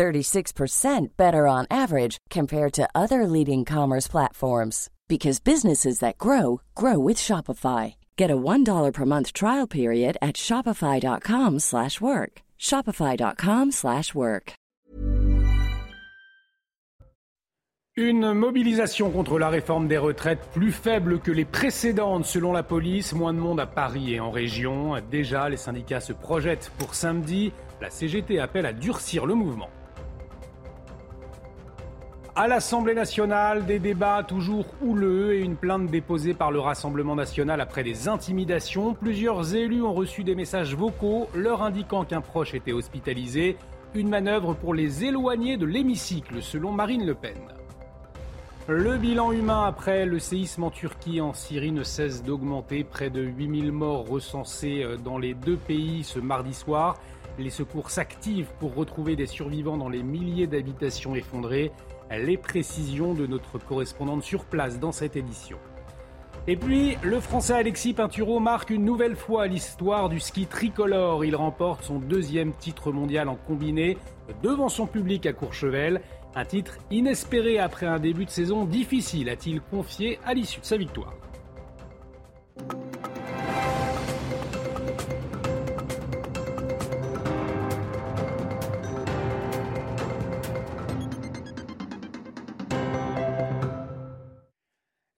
36% 0.00 1.08
better 1.18 1.46
on 1.46 1.66
average 1.70 2.16
compared 2.30 2.72
to 2.72 2.88
other 2.94 3.26
leading 3.26 3.66
commerce 3.66 4.08
platforms 4.08 4.88
because 5.08 5.40
businesses 5.40 5.98
that 5.98 6.16
grow 6.16 6.62
grow 6.74 6.98
with 6.98 7.18
Shopify. 7.18 7.94
Get 8.16 8.30
a 8.30 8.36
$1 8.36 8.92
per 8.94 9.04
month 9.04 9.34
trial 9.34 9.66
period 9.66 10.16
at 10.22 10.36
shopify.com/work. 10.36 12.32
shopify.com/work. 12.58 14.52
Une 17.96 18.32
mobilisation 18.32 19.10
contre 19.10 19.38
la 19.38 19.50
réforme 19.50 19.86
des 19.86 19.98
retraites 19.98 20.48
plus 20.54 20.72
faible 20.72 21.20
que 21.20 21.32
les 21.32 21.44
précédentes 21.44 22.24
selon 22.24 22.52
la 22.52 22.62
police, 22.62 23.12
moins 23.12 23.34
de 23.34 23.40
monde 23.40 23.60
à 23.60 23.66
Paris 23.66 24.14
et 24.14 24.20
en 24.20 24.30
région. 24.30 24.94
Déjà, 25.10 25.50
les 25.50 25.58
syndicats 25.58 26.00
se 26.00 26.14
projettent 26.14 26.72
pour 26.78 26.94
samedi. 26.94 27.52
La 27.82 27.90
CGT 27.90 28.38
appelle 28.38 28.64
à 28.64 28.72
durcir 28.72 29.26
le 29.26 29.34
mouvement. 29.34 29.68
À 32.36 32.46
l'Assemblée 32.46 32.94
nationale, 32.94 33.66
des 33.66 33.80
débats 33.80 34.22
toujours 34.22 34.66
houleux 34.80 35.34
et 35.34 35.40
une 35.40 35.56
plainte 35.56 35.88
déposée 35.88 36.32
par 36.32 36.52
le 36.52 36.60
Rassemblement 36.60 37.16
national 37.16 37.60
après 37.60 37.82
des 37.82 38.06
intimidations. 38.06 38.94
Plusieurs 38.94 39.56
élus 39.56 39.82
ont 39.82 39.92
reçu 39.92 40.22
des 40.22 40.36
messages 40.36 40.76
vocaux 40.76 41.28
leur 41.34 41.62
indiquant 41.64 42.04
qu'un 42.04 42.20
proche 42.20 42.54
était 42.54 42.72
hospitalisé. 42.72 43.56
Une 43.94 44.08
manœuvre 44.08 44.54
pour 44.54 44.74
les 44.74 45.04
éloigner 45.04 45.56
de 45.56 45.66
l'hémicycle, 45.66 46.40
selon 46.40 46.70
Marine 46.70 47.04
Le 47.04 47.14
Pen. 47.14 47.36
Le 48.68 48.96
bilan 48.96 49.32
humain 49.32 49.64
après 49.64 50.06
le 50.06 50.20
séisme 50.20 50.62
en 50.62 50.70
Turquie, 50.70 51.20
en 51.20 51.34
Syrie, 51.34 51.72
ne 51.72 51.82
cesse 51.82 52.22
d'augmenter. 52.22 52.84
Près 52.84 53.10
de 53.10 53.22
8000 53.22 53.72
morts 53.72 54.06
recensés 54.06 54.84
euh, 54.84 54.96
dans 54.96 55.18
les 55.18 55.34
deux 55.34 55.56
pays 55.56 56.04
ce 56.04 56.20
mardi 56.20 56.54
soir. 56.54 56.96
Les 57.40 57.50
secours 57.50 57.90
s'activent 57.90 58.52
pour 58.60 58.76
retrouver 58.76 59.16
des 59.16 59.26
survivants 59.26 59.76
dans 59.76 59.88
les 59.88 60.04
milliers 60.04 60.46
d'habitations 60.46 61.16
effondrées 61.16 61.72
les 62.18 62.36
précisions 62.36 63.14
de 63.14 63.26
notre 63.26 63.58
correspondante 63.58 64.22
sur 64.22 64.44
place 64.44 64.78
dans 64.78 64.92
cette 64.92 65.16
édition. 65.16 65.58
Et 66.46 66.56
puis, 66.56 66.96
le 67.02 67.20
Français 67.20 67.52
Alexis 67.52 67.92
Pinturo 67.92 68.40
marque 68.40 68.70
une 68.70 68.84
nouvelle 68.84 69.14
fois 69.14 69.46
l'histoire 69.46 70.08
du 70.08 70.20
ski 70.20 70.46
tricolore. 70.46 71.24
Il 71.24 71.36
remporte 71.36 71.84
son 71.84 71.98
deuxième 71.98 72.54
titre 72.54 72.92
mondial 72.92 73.28
en 73.28 73.36
combiné 73.36 73.98
devant 74.42 74.68
son 74.68 74.86
public 74.86 75.26
à 75.26 75.32
Courchevel. 75.32 76.00
Un 76.34 76.44
titre 76.44 76.78
inespéré 76.90 77.58
après 77.58 77.86
un 77.86 77.98
début 77.98 78.24
de 78.24 78.30
saison 78.30 78.64
difficile, 78.64 79.28
a-t-il 79.28 79.60
confié 79.60 80.18
à 80.24 80.32
l'issue 80.32 80.60
de 80.60 80.64
sa 80.64 80.76
victoire. 80.76 81.14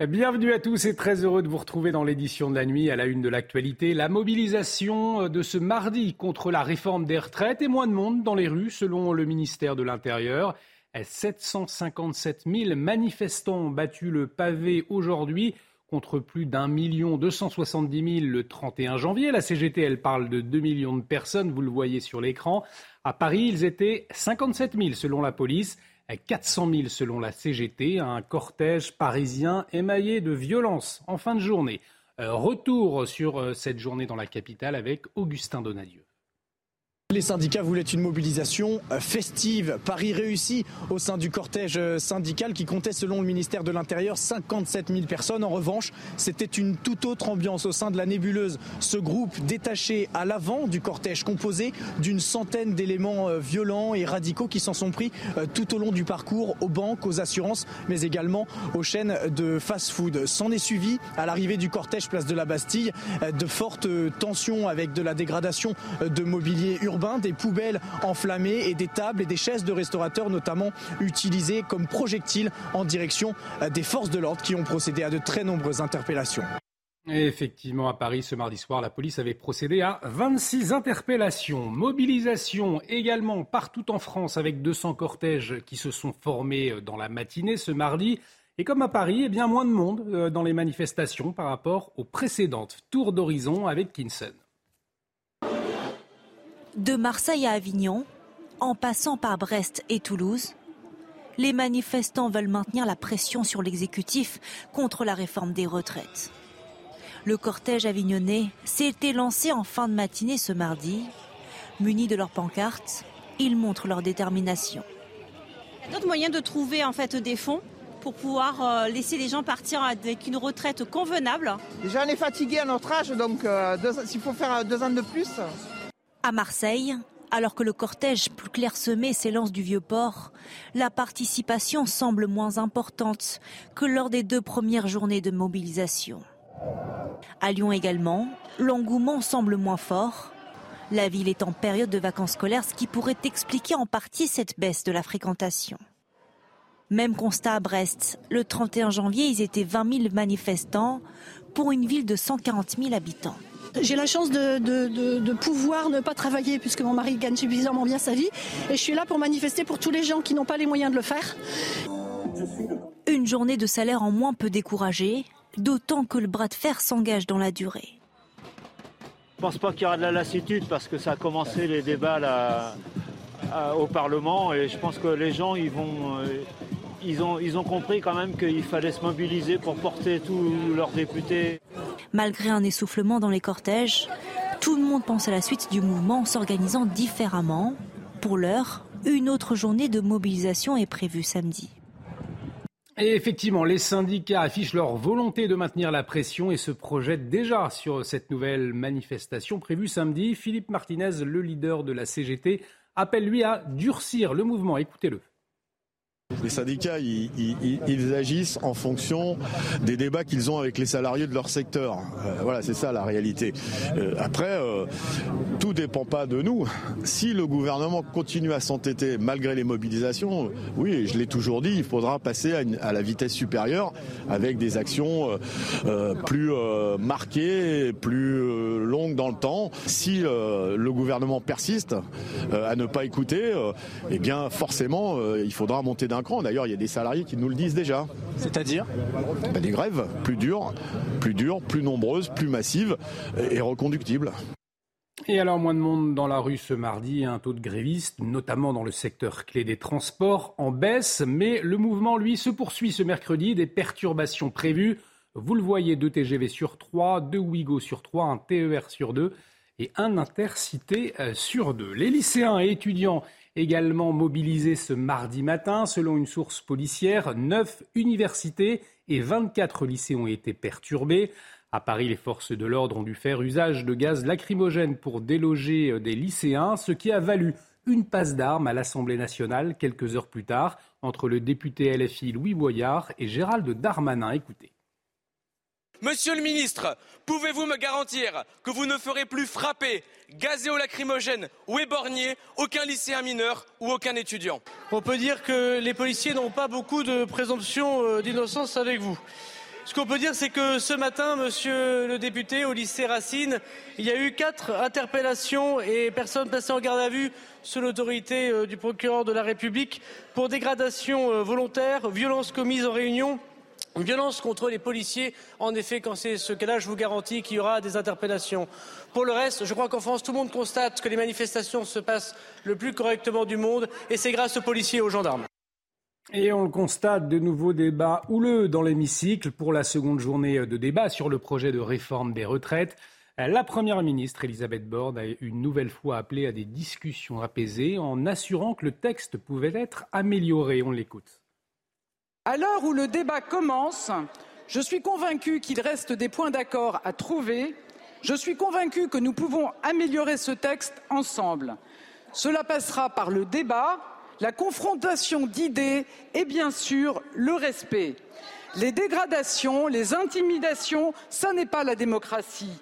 Bienvenue 0.08 0.52
à 0.52 0.58
tous 0.58 0.86
et 0.86 0.96
très 0.96 1.24
heureux 1.24 1.42
de 1.42 1.48
vous 1.48 1.58
retrouver 1.58 1.92
dans 1.92 2.02
l'édition 2.02 2.50
de 2.50 2.56
la 2.56 2.66
nuit 2.66 2.90
à 2.90 2.96
la 2.96 3.06
une 3.06 3.22
de 3.22 3.28
l'actualité. 3.28 3.94
La 3.94 4.08
mobilisation 4.08 5.28
de 5.28 5.42
ce 5.42 5.58
mardi 5.58 6.14
contre 6.14 6.50
la 6.50 6.64
réforme 6.64 7.04
des 7.04 7.20
retraites 7.20 7.62
et 7.62 7.68
moins 7.68 7.86
de 7.86 7.92
monde 7.92 8.24
dans 8.24 8.34
les 8.34 8.48
rues 8.48 8.70
selon 8.70 9.12
le 9.12 9.24
ministère 9.26 9.76
de 9.76 9.84
l'Intérieur. 9.84 10.56
757 11.00 12.42
000 12.52 12.74
manifestants 12.74 13.58
ont 13.58 13.70
battu 13.70 14.10
le 14.10 14.26
pavé 14.26 14.86
aujourd'hui 14.88 15.54
contre 15.86 16.18
plus 16.18 16.46
d'un 16.46 16.66
million 16.66 17.16
270 17.16 18.20
000 18.22 18.32
le 18.32 18.48
31 18.48 18.96
janvier. 18.96 19.30
La 19.30 19.40
CGT, 19.40 19.82
elle 19.82 20.00
parle 20.00 20.28
de 20.28 20.40
2 20.40 20.58
millions 20.58 20.96
de 20.96 21.02
personnes, 21.02 21.52
vous 21.52 21.62
le 21.62 21.70
voyez 21.70 22.00
sur 22.00 22.20
l'écran. 22.20 22.64
À 23.04 23.12
Paris, 23.12 23.50
ils 23.52 23.64
étaient 23.64 24.08
57 24.10 24.72
000 24.76 24.94
selon 24.94 25.20
la 25.20 25.30
police. 25.30 25.78
400 26.16 26.70
000 26.70 26.88
selon 26.88 27.20
la 27.20 27.32
CGT, 27.32 27.98
un 27.98 28.22
cortège 28.22 28.92
parisien 28.92 29.66
émaillé 29.72 30.20
de 30.20 30.32
violence 30.32 31.02
en 31.06 31.18
fin 31.18 31.34
de 31.34 31.40
journée. 31.40 31.80
Euh, 32.20 32.34
retour 32.34 33.08
sur 33.08 33.40
euh, 33.40 33.54
cette 33.54 33.78
journée 33.78 34.06
dans 34.06 34.16
la 34.16 34.26
capitale 34.26 34.74
avec 34.74 35.06
Augustin 35.14 35.62
Donadieu. 35.62 36.04
Les 37.12 37.20
syndicats 37.20 37.60
voulaient 37.60 37.82
une 37.82 38.00
mobilisation 38.00 38.80
euh, 38.90 38.98
festive. 38.98 39.76
Paris 39.84 40.14
réussi 40.14 40.64
au 40.88 40.98
sein 40.98 41.18
du 41.18 41.30
cortège 41.30 41.74
euh, 41.76 41.98
syndical 41.98 42.54
qui 42.54 42.64
comptait 42.64 42.94
selon 42.94 43.20
le 43.20 43.26
ministère 43.26 43.64
de 43.64 43.70
l'Intérieur 43.70 44.16
57 44.16 44.88
000 44.88 45.02
personnes. 45.02 45.44
En 45.44 45.50
revanche, 45.50 45.92
c'était 46.16 46.46
une 46.46 46.74
toute 46.74 47.04
autre 47.04 47.28
ambiance 47.28 47.66
au 47.66 47.72
sein 47.72 47.90
de 47.90 47.98
la 47.98 48.06
nébuleuse. 48.06 48.58
Ce 48.80 48.96
groupe 48.96 49.38
détaché 49.44 50.08
à 50.14 50.24
l'avant 50.24 50.66
du 50.66 50.80
cortège 50.80 51.22
composé 51.22 51.74
d'une 51.98 52.18
centaine 52.18 52.74
d'éléments 52.74 53.28
euh, 53.28 53.38
violents 53.38 53.94
et 53.94 54.06
radicaux 54.06 54.48
qui 54.48 54.58
s'en 54.58 54.72
sont 54.72 54.90
pris 54.90 55.12
tout 55.52 55.74
au 55.74 55.78
long 55.78 55.92
du 55.92 56.04
parcours 56.04 56.56
aux 56.62 56.70
banques, 56.70 57.04
aux 57.04 57.20
assurances, 57.20 57.66
mais 57.90 58.00
également 58.00 58.46
aux 58.74 58.82
chaînes 58.82 59.18
de 59.28 59.58
fast-food. 59.58 60.24
S'en 60.24 60.50
est 60.50 60.56
suivi 60.56 60.98
à 61.18 61.26
l'arrivée 61.26 61.58
du 61.58 61.68
cortège 61.68 62.08
place 62.08 62.24
de 62.24 62.34
la 62.34 62.46
Bastille 62.46 62.90
de 63.38 63.46
fortes 63.46 63.88
tensions 64.18 64.68
avec 64.68 64.94
de 64.94 65.02
la 65.02 65.12
dégradation 65.12 65.74
de 66.00 66.22
mobilier 66.22 66.78
urbain 66.80 67.01
des 67.20 67.32
poubelles 67.32 67.80
enflammées 68.02 68.68
et 68.68 68.74
des 68.74 68.88
tables 68.88 69.22
et 69.22 69.26
des 69.26 69.36
chaises 69.36 69.64
de 69.64 69.72
restaurateurs 69.72 70.30
notamment 70.30 70.70
utilisées 71.00 71.62
comme 71.68 71.86
projectiles 71.86 72.50
en 72.74 72.84
direction 72.84 73.34
euh, 73.60 73.70
des 73.70 73.82
forces 73.82 74.10
de 74.10 74.18
l'ordre 74.18 74.42
qui 74.42 74.54
ont 74.54 74.64
procédé 74.64 75.02
à 75.02 75.10
de 75.10 75.18
très 75.18 75.44
nombreuses 75.44 75.80
interpellations. 75.80 76.44
effectivement, 77.08 77.88
à 77.88 77.94
Paris, 77.94 78.22
ce 78.22 78.34
mardi 78.34 78.56
soir, 78.56 78.80
la 78.80 78.90
police 78.90 79.18
avait 79.18 79.34
procédé 79.34 79.82
à 79.82 80.00
26 80.04 80.72
interpellations. 80.72 81.66
Mobilisation 81.66 82.80
également 82.88 83.44
partout 83.44 83.90
en 83.90 83.98
France 83.98 84.36
avec 84.36 84.62
200 84.62 84.94
cortèges 84.94 85.60
qui 85.66 85.76
se 85.76 85.90
sont 85.90 86.12
formés 86.12 86.70
euh, 86.70 86.80
dans 86.80 86.96
la 86.96 87.08
matinée 87.08 87.56
ce 87.56 87.72
mardi. 87.72 88.20
Et 88.58 88.64
comme 88.64 88.82
à 88.82 88.88
Paris, 88.88 89.22
eh 89.24 89.28
bien 89.28 89.46
moins 89.46 89.64
de 89.64 89.70
monde 89.70 90.04
euh, 90.08 90.30
dans 90.30 90.42
les 90.42 90.52
manifestations 90.52 91.32
par 91.32 91.46
rapport 91.46 91.92
aux 91.96 92.04
précédentes 92.04 92.78
tours 92.90 93.12
d'horizon 93.12 93.66
avec 93.66 93.92
Kinson. 93.92 94.32
De 96.76 96.96
Marseille 96.96 97.46
à 97.46 97.50
Avignon, 97.50 98.06
en 98.58 98.74
passant 98.74 99.18
par 99.18 99.36
Brest 99.36 99.84
et 99.90 100.00
Toulouse, 100.00 100.54
les 101.36 101.52
manifestants 101.52 102.30
veulent 102.30 102.48
maintenir 102.48 102.86
la 102.86 102.96
pression 102.96 103.44
sur 103.44 103.62
l'exécutif 103.62 104.40
contre 104.72 105.04
la 105.04 105.14
réforme 105.14 105.52
des 105.52 105.66
retraites. 105.66 106.30
Le 107.26 107.36
cortège 107.36 107.84
avignonnais 107.84 108.46
s'était 108.64 109.12
lancé 109.12 109.52
en 109.52 109.64
fin 109.64 109.86
de 109.86 109.92
matinée 109.92 110.38
ce 110.38 110.54
mardi. 110.54 111.04
Munis 111.78 112.08
de 112.08 112.16
leurs 112.16 112.30
pancartes, 112.30 113.04
ils 113.38 113.56
montrent 113.56 113.86
leur 113.86 114.00
détermination. 114.00 114.82
D'autres 115.92 116.06
moyens 116.06 116.32
de 116.34 116.40
trouver 116.40 116.84
en 116.84 116.92
fait 116.92 117.16
des 117.16 117.36
fonds 117.36 117.60
pour 118.00 118.14
pouvoir 118.14 118.62
euh, 118.62 118.88
laisser 118.88 119.18
les 119.18 119.28
gens 119.28 119.42
partir 119.42 119.82
avec 119.82 120.26
une 120.26 120.38
retraite 120.38 120.88
convenable. 120.88 121.54
Déjà 121.82 122.04
on 122.06 122.08
est 122.08 122.16
fatigué 122.16 122.60
à 122.60 122.64
notre 122.64 122.90
âge, 122.92 123.10
donc 123.10 123.44
euh, 123.44 123.76
s'il 124.06 124.22
faut 124.22 124.32
faire 124.32 124.64
deux 124.64 124.82
ans 124.82 124.90
de 124.90 125.02
plus, 125.02 125.28
à 126.22 126.32
Marseille, 126.32 126.96
alors 127.30 127.54
que 127.54 127.62
le 127.62 127.72
cortège 127.72 128.30
plus 128.30 128.50
clairsemé 128.50 129.12
s'élance 129.12 129.52
du 129.52 129.62
vieux 129.62 129.80
port, 129.80 130.32
la 130.74 130.90
participation 130.90 131.86
semble 131.86 132.26
moins 132.26 132.58
importante 132.58 133.40
que 133.74 133.86
lors 133.86 134.10
des 134.10 134.22
deux 134.22 134.40
premières 134.40 134.86
journées 134.86 135.20
de 135.20 135.30
mobilisation. 135.30 136.22
À 137.40 137.52
Lyon 137.52 137.72
également, 137.72 138.28
l'engouement 138.58 139.20
semble 139.20 139.56
moins 139.56 139.76
fort. 139.76 140.32
La 140.90 141.08
ville 141.08 141.28
est 141.28 141.42
en 141.42 141.52
période 141.52 141.90
de 141.90 141.98
vacances 141.98 142.32
scolaires, 142.32 142.64
ce 142.64 142.74
qui 142.74 142.86
pourrait 142.86 143.16
expliquer 143.24 143.74
en 143.74 143.86
partie 143.86 144.28
cette 144.28 144.58
baisse 144.60 144.84
de 144.84 144.92
la 144.92 145.02
fréquentation. 145.02 145.78
Même 146.90 147.16
constat 147.16 147.54
à 147.54 147.60
Brest. 147.60 148.18
Le 148.30 148.44
31 148.44 148.90
janvier, 148.90 149.24
ils 149.24 149.40
étaient 149.40 149.64
20 149.64 150.02
000 150.02 150.14
manifestants 150.14 151.00
pour 151.54 151.72
une 151.72 151.86
ville 151.86 152.04
de 152.04 152.16
140 152.16 152.76
000 152.78 152.94
habitants. 152.94 153.38
J'ai 153.80 153.96
la 153.96 154.06
chance 154.06 154.30
de, 154.30 155.32
pouvoir 155.34 155.88
ne 155.88 156.00
pas 156.00 156.14
travailler 156.14 156.58
puisque 156.58 156.82
mon 156.82 156.92
mari 156.92 157.16
gagne 157.16 157.36
suffisamment 157.36 157.84
bien 157.84 157.98
sa 157.98 158.14
vie. 158.14 158.28
Et 158.70 158.76
je 158.76 158.82
suis 158.82 158.94
là 158.94 159.04
pour 159.06 159.18
manifester 159.18 159.64
pour 159.64 159.78
tous 159.78 159.90
les 159.90 160.02
gens 160.02 160.20
qui 160.20 160.34
n'ont 160.34 160.44
pas 160.44 160.56
les 160.56 160.66
moyens 160.66 160.90
de 160.90 160.96
le 160.96 161.02
faire. 161.02 161.36
Une 163.06 163.26
journée 163.26 163.56
de 163.56 163.66
salaire 163.66 164.02
en 164.02 164.10
moins 164.10 164.34
peut 164.34 164.50
décourager, 164.50 165.24
d'autant 165.56 166.04
que 166.04 166.18
le 166.18 166.26
bras 166.26 166.48
de 166.48 166.54
fer 166.54 166.80
s'engage 166.80 167.26
dans 167.26 167.38
la 167.38 167.50
durée. 167.50 167.98
Je 169.38 169.46
ne 169.46 169.50
pense 169.50 169.58
pas 169.58 169.72
qu'il 169.72 169.82
y 169.82 169.86
aura 169.86 169.96
de 169.96 170.02
la 170.02 170.12
lassitude 170.12 170.66
parce 170.68 170.86
que 170.86 170.98
ça 170.98 171.12
a 171.12 171.16
commencé 171.16 171.66
les 171.66 171.82
débats 171.82 172.74
au 173.76 173.86
Parlement 173.86 174.52
et 174.52 174.68
je 174.68 174.78
pense 174.78 174.98
que 174.98 175.08
les 175.08 175.32
gens 175.32 175.56
ils 175.56 175.70
vont, 175.70 176.18
ils 177.04 177.22
ont, 177.22 177.38
ils 177.40 177.58
ont 177.58 177.64
compris 177.64 178.00
quand 178.00 178.14
même 178.14 178.36
qu'il 178.36 178.62
fallait 178.62 178.92
se 178.92 179.00
mobiliser 179.00 179.58
pour 179.58 179.74
porter 179.74 180.20
tous 180.20 180.52
leurs 180.76 180.90
députés. 180.90 181.60
Malgré 182.12 182.50
un 182.50 182.62
essoufflement 182.62 183.20
dans 183.20 183.30
les 183.30 183.40
cortèges, 183.40 184.08
tout 184.60 184.76
le 184.76 184.82
monde 184.82 185.04
pense 185.04 185.28
à 185.28 185.30
la 185.30 185.40
suite 185.40 185.68
du 185.70 185.80
mouvement 185.80 186.20
en 186.20 186.24
s'organisant 186.24 186.84
différemment. 186.84 187.74
Pour 188.20 188.36
l'heure, 188.36 188.84
une 189.06 189.28
autre 189.28 189.54
journée 189.54 189.88
de 189.88 190.00
mobilisation 190.00 190.76
est 190.76 190.86
prévue 190.86 191.22
samedi. 191.22 191.70
Et 192.98 193.16
effectivement, 193.16 193.64
les 193.64 193.78
syndicats 193.78 194.42
affichent 194.42 194.74
leur 194.74 194.94
volonté 194.96 195.48
de 195.48 195.54
maintenir 195.54 195.90
la 195.90 196.02
pression 196.02 196.50
et 196.50 196.58
se 196.58 196.70
projettent 196.70 197.30
déjà 197.30 197.70
sur 197.70 198.04
cette 198.04 198.30
nouvelle 198.30 198.74
manifestation 198.74 199.58
prévue 199.58 199.88
samedi. 199.88 200.34
Philippe 200.34 200.70
Martinez, 200.70 201.24
le 201.24 201.40
leader 201.40 201.82
de 201.82 201.92
la 201.92 202.04
CGT, 202.04 202.62
appelle 202.94 203.24
lui 203.24 203.42
à 203.42 203.64
durcir 203.66 204.34
le 204.34 204.44
mouvement. 204.44 204.76
Écoutez-le. 204.76 205.22
Les 206.42 206.50
syndicats, 206.50 206.98
ils, 206.98 208.14
agissent 208.14 208.58
en 208.62 208.74
fonction 208.74 209.36
des 209.84 209.96
débats 209.96 210.24
qu'ils 210.24 210.50
ont 210.50 210.58
avec 210.58 210.78
les 210.78 210.86
salariés 210.86 211.26
de 211.26 211.34
leur 211.34 211.48
secteur. 211.48 211.98
Euh, 212.26 212.42
voilà, 212.42 212.62
c'est 212.62 212.74
ça 212.74 212.92
la 212.92 213.04
réalité. 213.04 213.52
Euh, 213.96 214.14
après, 214.18 214.44
euh, 214.50 214.86
tout 215.60 215.72
dépend 215.72 216.04
pas 216.04 216.26
de 216.26 216.42
nous. 216.42 216.66
Si 217.04 217.32
le 217.32 217.46
gouvernement 217.46 218.02
continue 218.02 218.52
à 218.52 218.60
s'entêter 218.60 219.18
malgré 219.18 219.54
les 219.54 219.64
mobilisations, 219.64 220.50
oui, 220.76 221.06
je 221.06 221.18
l'ai 221.18 221.26
toujours 221.26 221.62
dit, 221.62 221.74
il 221.76 221.84
faudra 221.84 222.18
passer 222.18 222.52
à, 222.80 222.92
la 222.92 223.02
vitesse 223.02 223.32
supérieure 223.32 223.92
avec 224.28 224.58
des 224.58 224.76
actions 224.76 225.38
plus 226.26 226.50
marquées, 226.98 227.92
plus 227.92 228.84
longues 228.84 229.14
dans 229.14 229.28
le 229.28 229.34
temps. 229.34 229.70
Si 229.86 230.20
le 230.20 230.90
gouvernement 230.90 231.40
persiste 231.40 231.94
à 232.52 232.76
ne 232.76 232.86
pas 232.86 233.04
écouter, 233.04 233.52
eh 234.10 234.18
bien 234.18 234.50
forcément, 234.50 235.18
il 235.36 235.52
faudra 235.52 235.82
monter 235.82 236.08
d'un 236.08 236.21
D'ailleurs, 236.42 236.66
il 236.66 236.70
y 236.70 236.74
a 236.74 236.78
des 236.78 236.86
salariés 236.86 237.24
qui 237.24 237.36
nous 237.36 237.48
le 237.48 237.54
disent 237.54 237.74
déjà. 237.74 238.06
C'est-à-dire 238.36 238.86
ben, 239.52 239.60
Des 239.60 239.70
grèves 239.70 240.06
plus 240.24 240.36
dures, 240.36 240.72
plus 241.20 241.34
dures, 241.34 241.60
plus 241.60 241.82
nombreuses, 241.82 242.28
plus 242.28 242.48
massives 242.48 242.96
et 243.50 243.60
reconductibles. 243.60 244.32
Et 245.28 245.38
alors, 245.38 245.58
moins 245.58 245.74
de 245.74 245.78
monde 245.78 246.14
dans 246.14 246.26
la 246.26 246.38
rue 246.38 246.56
ce 246.56 246.74
mardi, 246.74 247.24
un 247.24 247.38
taux 247.38 247.52
de 247.52 247.60
grévistes, 247.60 248.20
notamment 248.20 248.72
dans 248.72 248.82
le 248.82 248.90
secteur 248.90 249.44
clé 249.44 249.62
des 249.62 249.76
transports, 249.76 250.54
en 250.58 250.72
baisse, 250.72 251.22
mais 251.24 251.60
le 251.62 251.76
mouvement, 251.76 252.16
lui, 252.16 252.36
se 252.36 252.50
poursuit 252.50 252.90
ce 252.90 253.04
mercredi, 253.04 253.54
des 253.54 253.66
perturbations 253.66 254.50
prévues. 254.50 254.98
Vous 255.34 255.54
le 255.54 255.62
voyez, 255.62 255.94
deux 255.94 256.10
TGV 256.10 256.48
sur 256.48 256.76
trois, 256.76 257.20
deux 257.20 257.38
Ouigo 257.38 257.78
sur 257.78 258.02
trois, 258.02 258.24
un 258.24 258.38
TER 258.38 258.90
sur 258.90 259.12
deux 259.12 259.32
et 259.78 259.92
un 259.96 260.18
intercité 260.18 261.14
euh, 261.20 261.34
sur 261.34 261.72
deux. 261.72 261.92
Les 261.92 262.10
lycéens 262.10 262.58
et 262.60 262.70
étudiants 262.70 263.22
également 263.56 264.12
mobilisés 264.12 264.76
ce 264.76 264.92
mardi 264.92 265.42
matin. 265.42 265.86
Selon 265.86 266.16
une 266.16 266.26
source 266.26 266.60
policière, 266.60 267.34
neuf 267.34 267.82
universités 267.94 268.82
et 269.08 269.20
24 269.20 269.86
lycées 269.86 270.16
ont 270.16 270.26
été 270.26 270.52
perturbés. 270.52 271.30
À 271.72 271.80
Paris, 271.80 272.08
les 272.08 272.16
forces 272.16 272.52
de 272.52 272.66
l'ordre 272.66 272.98
ont 272.98 273.02
dû 273.02 273.14
faire 273.14 273.40
usage 273.40 273.84
de 273.84 273.94
gaz 273.94 274.26
lacrymogène 274.26 274.96
pour 274.96 275.20
déloger 275.20 275.90
euh, 275.90 276.00
des 276.00 276.14
lycéens, 276.14 276.76
ce 276.76 276.92
qui 276.92 277.10
a 277.10 277.20
valu 277.20 277.54
une 277.86 278.04
passe 278.04 278.36
d'armes 278.36 278.66
à 278.66 278.72
l'Assemblée 278.72 279.16
nationale 279.16 279.76
quelques 279.78 280.14
heures 280.14 280.28
plus 280.28 280.44
tard 280.44 280.78
entre 281.00 281.28
le 281.28 281.40
député 281.40 281.96
LFI 281.96 282.32
Louis 282.32 282.54
Boyard 282.54 283.12
et 283.18 283.26
Gérald 283.26 283.68
Darmanin. 283.68 284.32
Écoutez. 284.32 284.71
Monsieur 286.02 286.34
le 286.34 286.42
ministre, 286.42 286.96
pouvez-vous 287.26 287.64
me 287.64 287.76
garantir 287.76 288.42
que 288.64 288.72
vous 288.72 288.86
ne 288.86 288.98
ferez 288.98 289.24
plus 289.24 289.46
frapper, 289.46 290.02
gazer 290.30 290.68
au 290.68 290.76
lacrymogène 290.76 291.48
ou 291.68 291.78
éborgner 291.78 292.36
aucun 292.56 292.84
lycéen 292.84 293.22
mineur 293.22 293.66
ou 293.78 293.92
aucun 293.92 294.16
étudiant? 294.16 294.60
On 294.90 295.00
peut 295.00 295.16
dire 295.16 295.44
que 295.44 295.78
les 295.78 295.94
policiers 295.94 296.34
n'ont 296.34 296.50
pas 296.50 296.66
beaucoup 296.66 297.04
de 297.04 297.24
présomption 297.24 298.02
euh, 298.02 298.20
d'innocence 298.20 298.76
avec 298.76 298.98
vous. 298.98 299.16
Ce 299.84 299.94
qu'on 299.94 300.04
peut 300.04 300.18
dire, 300.18 300.34
c'est 300.34 300.50
que 300.50 300.80
ce 300.80 300.94
matin, 300.94 301.36
monsieur 301.36 302.08
le 302.08 302.18
député, 302.18 302.64
au 302.64 302.72
lycée 302.72 303.06
Racine, 303.06 303.60
il 303.96 304.04
y 304.04 304.10
a 304.10 304.16
eu 304.16 304.34
quatre 304.34 304.72
interpellations 304.72 305.80
et 305.80 306.10
personnes 306.10 306.50
passées 306.50 306.72
en 306.72 306.80
garde 306.80 306.98
à 306.98 307.10
vue 307.10 307.30
sous 307.62 307.80
l'autorité 307.80 308.50
euh, 308.50 308.66
du 308.66 308.76
procureur 308.76 309.24
de 309.24 309.30
la 309.30 309.44
République 309.44 310.02
pour 310.34 310.48
dégradation 310.48 311.30
euh, 311.30 311.42
volontaire, 311.44 312.10
violence 312.10 312.50
commise 312.50 312.86
en 312.86 312.92
réunion 312.92 313.38
une 313.96 314.02
violence 314.02 314.40
contre 314.40 314.70
les 314.70 314.78
policiers, 314.78 315.34
en 315.58 315.74
effet, 315.74 316.00
quand 316.00 316.14
c'est 316.14 316.38
ce 316.38 316.52
cas-là, 316.52 316.78
je 316.78 316.88
vous 316.88 316.96
garantis 316.96 317.42
qu'il 317.42 317.58
y 317.58 317.60
aura 317.60 317.80
des 317.80 317.96
interpellations. 317.96 318.66
Pour 319.12 319.24
le 319.24 319.32
reste, 319.32 319.64
je 319.64 319.74
crois 319.74 319.88
qu'en 319.88 320.00
France, 320.00 320.22
tout 320.22 320.32
le 320.32 320.38
monde 320.38 320.50
constate 320.50 321.00
que 321.00 321.08
les 321.08 321.16
manifestations 321.16 321.84
se 321.84 321.98
passent 321.98 322.34
le 322.64 322.76
plus 322.76 322.94
correctement 322.94 323.44
du 323.44 323.56
monde, 323.56 323.88
et 324.08 324.16
c'est 324.16 324.32
grâce 324.32 324.56
aux 324.56 324.62
policiers 324.62 325.00
et 325.00 325.02
aux 325.02 325.10
gendarmes. 325.10 325.44
Et 326.32 326.52
on 326.52 326.62
le 326.62 326.70
constate, 326.70 327.28
de 327.28 327.38
nouveaux 327.38 327.72
débats 327.72 328.22
houleux 328.28 328.68
dans 328.68 328.80
l'hémicycle 328.80 329.50
pour 329.50 329.72
la 329.72 329.84
seconde 329.84 330.20
journée 330.20 330.64
de 330.64 330.76
débat 330.76 331.08
sur 331.08 331.28
le 331.28 331.38
projet 331.38 331.72
de 331.72 331.80
réforme 331.80 332.32
des 332.32 332.44
retraites. 332.44 332.96
La 333.36 333.64
Première 333.64 334.02
ministre 334.02 334.44
Elisabeth 334.44 334.88
Borne 334.88 335.18
a 335.18 335.24
une 335.40 335.60
nouvelle 335.60 335.90
fois 335.90 336.18
appelé 336.18 336.46
à 336.46 336.52
des 336.52 336.64
discussions 336.64 337.40
apaisées 337.40 337.98
en 337.98 338.24
assurant 338.24 338.74
que 338.74 338.84
le 338.84 338.92
texte 338.92 339.36
pouvait 339.36 339.72
être 339.74 340.04
amélioré. 340.12 340.82
On 340.82 340.90
l'écoute. 340.90 341.40
À 342.44 342.56
l'heure 342.56 342.82
où 342.82 342.92
le 342.92 343.06
débat 343.06 343.40
commence, 343.40 344.10
je 344.66 344.80
suis 344.80 345.00
convaincu 345.00 345.60
qu'il 345.60 345.80
reste 345.80 346.12
des 346.12 346.28
points 346.28 346.50
d'accord 346.50 347.00
à 347.04 347.12
trouver. 347.12 347.76
Je 348.22 348.34
suis 348.34 348.56
convaincu 348.56 349.06
que 349.06 349.18
nous 349.18 349.32
pouvons 349.32 349.70
améliorer 349.84 350.36
ce 350.36 350.50
texte 350.50 350.94
ensemble. 351.08 351.76
Cela 352.32 352.64
passera 352.64 353.10
par 353.10 353.30
le 353.30 353.44
débat, 353.44 354.00
la 354.40 354.50
confrontation 354.50 355.46
d'idées 355.46 356.04
et 356.34 356.44
bien 356.44 356.72
sûr 356.72 357.22
le 357.36 357.54
respect. 357.54 358.16
Les 358.74 358.90
dégradations, 358.90 359.86
les 359.86 360.12
intimidations, 360.12 361.14
ça 361.30 361.52
n'est 361.52 361.64
pas 361.64 361.84
la 361.84 361.94
démocratie. 361.94 362.72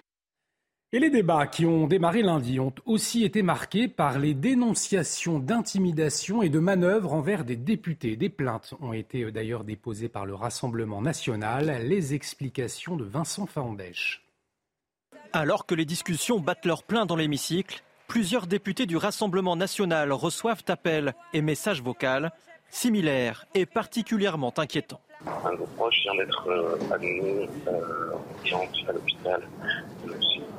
Et 0.93 0.99
les 0.99 1.11
débats 1.11 1.47
qui 1.47 1.67
ont 1.67 1.87
démarré 1.87 2.21
lundi 2.21 2.59
ont 2.59 2.75
aussi 2.85 3.23
été 3.23 3.43
marqués 3.43 3.87
par 3.87 4.19
les 4.19 4.35
dénonciations 4.35 5.39
d'intimidation 5.39 6.43
et 6.43 6.49
de 6.49 6.59
manœuvres 6.59 7.13
envers 7.13 7.45
des 7.45 7.55
députés. 7.55 8.17
Des 8.17 8.29
plaintes 8.29 8.75
ont 8.81 8.93
été 8.93 9.31
d'ailleurs 9.31 9.63
déposées 9.63 10.09
par 10.09 10.27
le 10.27 10.35
Rassemblement 10.35 11.01
national. 11.01 11.87
Les 11.87 12.15
explications 12.15 12.97
de 12.97 13.05
Vincent 13.05 13.47
Fandèche. 13.47 14.25
Alors 15.33 15.65
que 15.65 15.77
les 15.77 15.85
discussions 15.85 16.41
battent 16.41 16.67
leur 16.67 16.83
plein 16.83 17.07
dans 17.07 17.15
l'hémicycle, 17.15 17.85
plusieurs 18.09 18.49
députés 18.49 18.87
du 18.87 18.97
Rassemblement 18.97 19.55
national 19.55 20.13
reçoivent 20.13 20.65
appels 20.67 21.15
et 21.33 21.41
messages 21.41 21.83
vocaux 21.83 22.27
similaires 22.69 23.47
et 23.55 23.65
particulièrement 23.65 24.53
inquiétants. 24.59 25.01
Un 25.45 25.55
gros 25.55 25.67
proche 25.77 26.01
vient 26.03 26.17
d'être 26.17 26.49
euh, 26.49 26.77
admis 26.93 27.49
euh, 27.69 28.88
à 28.88 28.93
l'hôpital 28.93 29.43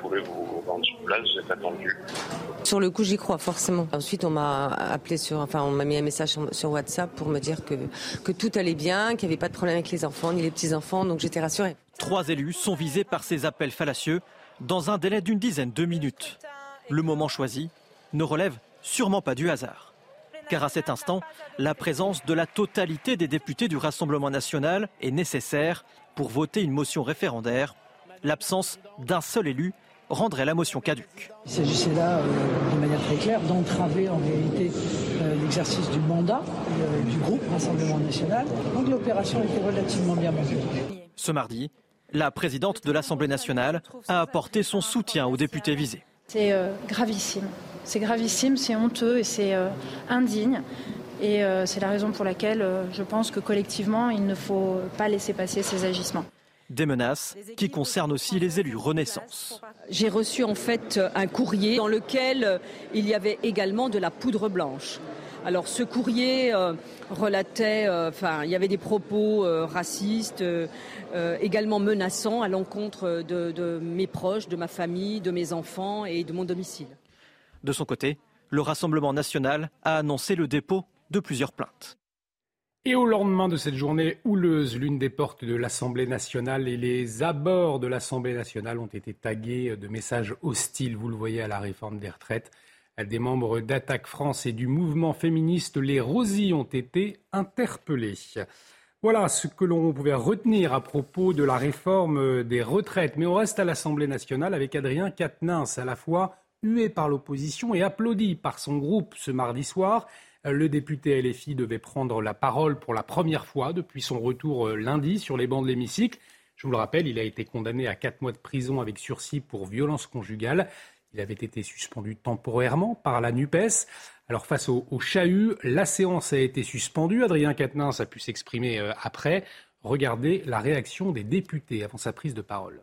vous 0.01 0.63
rendre 0.67 0.85
sur 0.85 0.97
place, 0.99 1.21
vous 1.21 1.39
êtes 1.39 1.51
attendu. 1.51 1.97
Sur 2.63 2.79
le 2.79 2.89
coup, 2.89 3.03
j'y 3.03 3.17
crois 3.17 3.37
forcément. 3.37 3.87
Ensuite, 3.91 4.23
on 4.23 4.29
m'a 4.29 4.67
appelé 4.67 5.17
sur, 5.17 5.39
enfin, 5.39 5.61
on 5.63 5.71
m'a 5.71 5.85
mis 5.85 5.97
un 5.97 6.01
message 6.01 6.37
sur, 6.51 6.71
WhatsApp 6.71 7.09
pour 7.15 7.27
me 7.27 7.39
dire 7.39 7.65
que, 7.65 7.75
que 8.23 8.31
tout 8.31 8.51
allait 8.55 8.75
bien, 8.75 9.15
qu'il 9.15 9.27
n'y 9.27 9.33
avait 9.33 9.39
pas 9.39 9.49
de 9.49 9.53
problème 9.53 9.75
avec 9.75 9.91
les 9.91 10.05
enfants 10.05 10.33
ni 10.33 10.41
les 10.41 10.51
petits-enfants, 10.51 11.05
donc 11.05 11.19
j'étais 11.19 11.41
rassurée. 11.41 11.75
Trois 11.97 12.29
élus 12.29 12.53
sont 12.53 12.75
visés 12.75 13.03
par 13.03 13.23
ces 13.23 13.45
appels 13.45 13.71
fallacieux 13.71 14.21
dans 14.59 14.91
un 14.91 14.97
délai 14.97 15.21
d'une 15.21 15.39
dizaine 15.39 15.71
de 15.71 15.85
minutes. 15.85 16.39
Le 16.89 17.01
moment 17.01 17.27
choisi 17.27 17.69
ne 18.13 18.23
relève 18.23 18.57
sûrement 18.81 19.21
pas 19.21 19.35
du 19.35 19.49
hasard. 19.49 19.93
Car 20.49 20.63
à 20.63 20.69
cet 20.69 20.89
instant, 20.89 21.21
la 21.57 21.73
présence 21.73 22.25
de 22.25 22.33
la 22.33 22.45
totalité 22.45 23.15
des 23.15 23.27
députés 23.27 23.67
du 23.67 23.77
Rassemblement 23.77 24.29
national 24.29 24.89
est 25.01 25.11
nécessaire 25.11 25.85
pour 26.15 26.29
voter 26.29 26.61
une 26.61 26.71
motion 26.71 27.03
référendaire. 27.03 27.75
L'absence 28.23 28.79
d'un 28.99 29.21
seul 29.21 29.47
élu 29.47 29.73
rendrait 30.11 30.45
la 30.45 30.53
motion 30.53 30.81
caduque. 30.81 31.31
Il 31.45 31.51
s'agissait 31.51 31.93
là, 31.93 32.19
euh, 32.19 32.75
de 32.75 32.79
manière 32.79 33.01
très 33.01 33.15
claire, 33.15 33.39
d'entraver 33.41 34.09
en 34.09 34.17
réalité 34.17 34.71
euh, 35.21 35.35
l'exercice 35.41 35.89
du 35.89 35.99
mandat 35.99 36.41
euh, 36.43 37.09
du 37.09 37.17
groupe 37.17 37.41
Rassemblement 37.51 37.97
national. 37.97 38.45
Donc 38.75 38.87
l'opération 38.87 39.41
était 39.43 39.65
relativement 39.65 40.15
bien 40.15 40.31
montée. 40.31 40.57
Ce 41.15 41.31
mardi, 41.31 41.71
la 42.11 42.31
présidente 42.31 42.85
de 42.85 42.91
l'Assemblée 42.91 43.27
nationale 43.27 43.81
a 44.07 44.21
apporté 44.21 44.63
son 44.63 44.81
soutien 44.81 45.27
aux 45.27 45.37
députés 45.37 45.75
visés. 45.75 46.03
C'est 46.27 46.53
gravissime. 46.87 47.47
C'est 47.83 47.99
gravissime, 47.99 48.57
c'est 48.57 48.75
honteux 48.75 49.19
et 49.19 49.23
c'est 49.23 49.53
indigne. 50.09 50.61
Et 51.21 51.41
c'est 51.65 51.79
la 51.79 51.89
raison 51.89 52.11
pour 52.11 52.25
laquelle 52.25 52.65
je 52.91 53.03
pense 53.03 53.31
que 53.31 53.39
collectivement, 53.39 54.09
il 54.09 54.25
ne 54.25 54.35
faut 54.35 54.77
pas 54.97 55.07
laisser 55.07 55.33
passer 55.33 55.61
ces 55.61 55.85
agissements. 55.85 56.25
Des 56.71 56.85
menaces 56.85 57.35
qui 57.57 57.69
concernent 57.69 58.13
aussi 58.13 58.39
les 58.39 58.61
élus 58.61 58.77
Renaissance. 58.77 59.59
J'ai 59.89 60.07
reçu 60.07 60.45
en 60.45 60.55
fait 60.55 61.01
un 61.15 61.27
courrier 61.27 61.75
dans 61.75 61.87
lequel 61.89 62.45
euh, 62.45 62.57
il 62.93 63.05
y 63.05 63.13
avait 63.13 63.37
également 63.43 63.89
de 63.89 63.99
la 63.99 64.09
poudre 64.09 64.47
blanche. 64.47 65.01
Alors 65.43 65.67
ce 65.67 65.83
courrier 65.83 66.53
euh, 66.53 66.73
relatait, 67.09 67.87
euh, 67.87 68.07
enfin 68.07 68.45
il 68.45 68.51
y 68.51 68.55
avait 68.55 68.69
des 68.69 68.77
propos 68.77 69.45
racistes, 69.67 70.43
également 71.41 71.79
menaçants 71.79 72.41
à 72.41 72.47
l'encontre 72.47 73.21
de, 73.27 73.51
de 73.51 73.79
mes 73.81 74.07
proches, 74.07 74.47
de 74.47 74.55
ma 74.55 74.69
famille, 74.69 75.19
de 75.19 75.31
mes 75.31 75.51
enfants 75.51 76.05
et 76.05 76.23
de 76.23 76.31
mon 76.31 76.45
domicile. 76.45 76.87
De 77.65 77.73
son 77.73 77.83
côté, 77.83 78.17
le 78.49 78.61
Rassemblement 78.61 79.11
national 79.11 79.71
a 79.83 79.97
annoncé 79.97 80.35
le 80.35 80.47
dépôt 80.47 80.85
de 81.09 81.19
plusieurs 81.19 81.51
plaintes. 81.51 81.97
Et 82.83 82.95
au 82.95 83.05
lendemain 83.05 83.47
de 83.47 83.57
cette 83.57 83.75
journée 83.75 84.17
houleuse, 84.25 84.75
l'une 84.75 84.97
des 84.97 85.11
portes 85.11 85.45
de 85.45 85.53
l'Assemblée 85.53 86.07
nationale 86.07 86.67
et 86.67 86.77
les 86.77 87.21
abords 87.21 87.79
de 87.79 87.85
l'Assemblée 87.85 88.33
nationale 88.33 88.79
ont 88.79 88.87
été 88.87 89.13
tagués 89.13 89.77
de 89.77 89.87
messages 89.87 90.33
hostiles, 90.41 90.97
vous 90.97 91.07
le 91.07 91.15
voyez, 91.15 91.43
à 91.43 91.47
la 91.47 91.59
réforme 91.59 91.99
des 91.99 92.09
retraites. 92.09 92.49
Des 92.97 93.19
membres 93.19 93.59
d'Attaque 93.59 94.07
France 94.07 94.47
et 94.47 94.51
du 94.51 94.65
mouvement 94.65 95.13
féministe 95.13 95.77
Les 95.77 95.99
Rosies 95.99 96.53
ont 96.53 96.63
été 96.63 97.19
interpellés. 97.31 98.17
Voilà 99.03 99.29
ce 99.29 99.47
que 99.47 99.63
l'on 99.63 99.93
pouvait 99.93 100.15
retenir 100.15 100.73
à 100.73 100.81
propos 100.81 101.33
de 101.33 101.43
la 101.43 101.57
réforme 101.57 102.43
des 102.43 102.63
retraites. 102.63 103.15
Mais 103.15 103.27
on 103.27 103.35
reste 103.35 103.59
à 103.59 103.63
l'Assemblée 103.63 104.07
nationale 104.07 104.55
avec 104.55 104.73
Adrien 104.73 105.11
Quatennens, 105.11 105.77
à 105.77 105.85
la 105.85 105.95
fois 105.95 106.35
hué 106.63 106.89
par 106.89 107.09
l'opposition 107.09 107.75
et 107.75 107.83
applaudi 107.83 108.33
par 108.33 108.57
son 108.57 108.77
groupe 108.77 109.13
ce 109.17 109.29
mardi 109.29 109.63
soir. 109.63 110.07
Le 110.43 110.69
député 110.69 111.21
LFI 111.21 111.53
devait 111.53 111.77
prendre 111.77 112.19
la 112.19 112.33
parole 112.33 112.79
pour 112.79 112.95
la 112.95 113.03
première 113.03 113.45
fois 113.45 113.73
depuis 113.73 114.01
son 114.01 114.19
retour 114.19 114.69
euh, 114.69 114.75
lundi 114.75 115.19
sur 115.19 115.37
les 115.37 115.45
bancs 115.45 115.61
de 115.63 115.67
l'hémicycle. 115.67 116.17
Je 116.55 116.65
vous 116.65 116.71
le 116.71 116.77
rappelle, 116.77 117.07
il 117.07 117.19
a 117.19 117.23
été 117.23 117.45
condamné 117.45 117.87
à 117.87 117.93
quatre 117.93 118.23
mois 118.23 118.31
de 118.31 118.39
prison 118.39 118.81
avec 118.81 118.97
sursis 118.97 119.39
pour 119.39 119.67
violence 119.67 120.07
conjugale. 120.07 120.67
Il 121.13 121.19
avait 121.19 121.35
été 121.35 121.61
suspendu 121.61 122.15
temporairement 122.15 122.95
par 122.95 123.21
la 123.21 123.31
NUPES. 123.31 123.85
Alors 124.29 124.47
face 124.47 124.67
au, 124.67 124.99
chahut, 124.99 125.53
la 125.61 125.85
séance 125.85 126.33
a 126.33 126.39
été 126.39 126.63
suspendue. 126.63 127.23
Adrien 127.23 127.53
Quatennens 127.53 127.99
a 127.99 128.07
pu 128.07 128.19
s'exprimer 128.19 128.79
euh, 128.79 128.93
après. 129.03 129.43
Regardez 129.83 130.41
la 130.47 130.59
réaction 130.59 131.11
des 131.11 131.23
députés 131.23 131.83
avant 131.83 131.99
sa 131.99 132.13
prise 132.13 132.33
de 132.33 132.41
parole. 132.41 132.81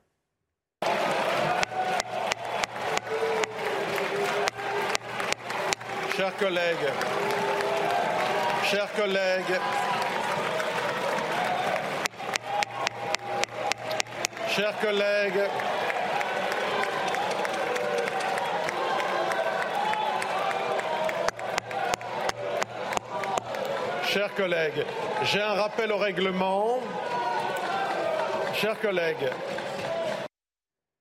Chers 6.16 6.36
collègues, 6.36 6.76
Chers 8.70 8.92
collègues, 8.92 9.58
chers 14.50 14.78
collègues, 14.78 15.40
chers 24.04 24.34
collègues, 24.34 24.84
j'ai 25.22 25.40
un 25.40 25.54
rappel 25.54 25.90
au 25.90 25.96
règlement. 25.96 26.80
Chers 28.52 28.78
collègues, 28.80 29.30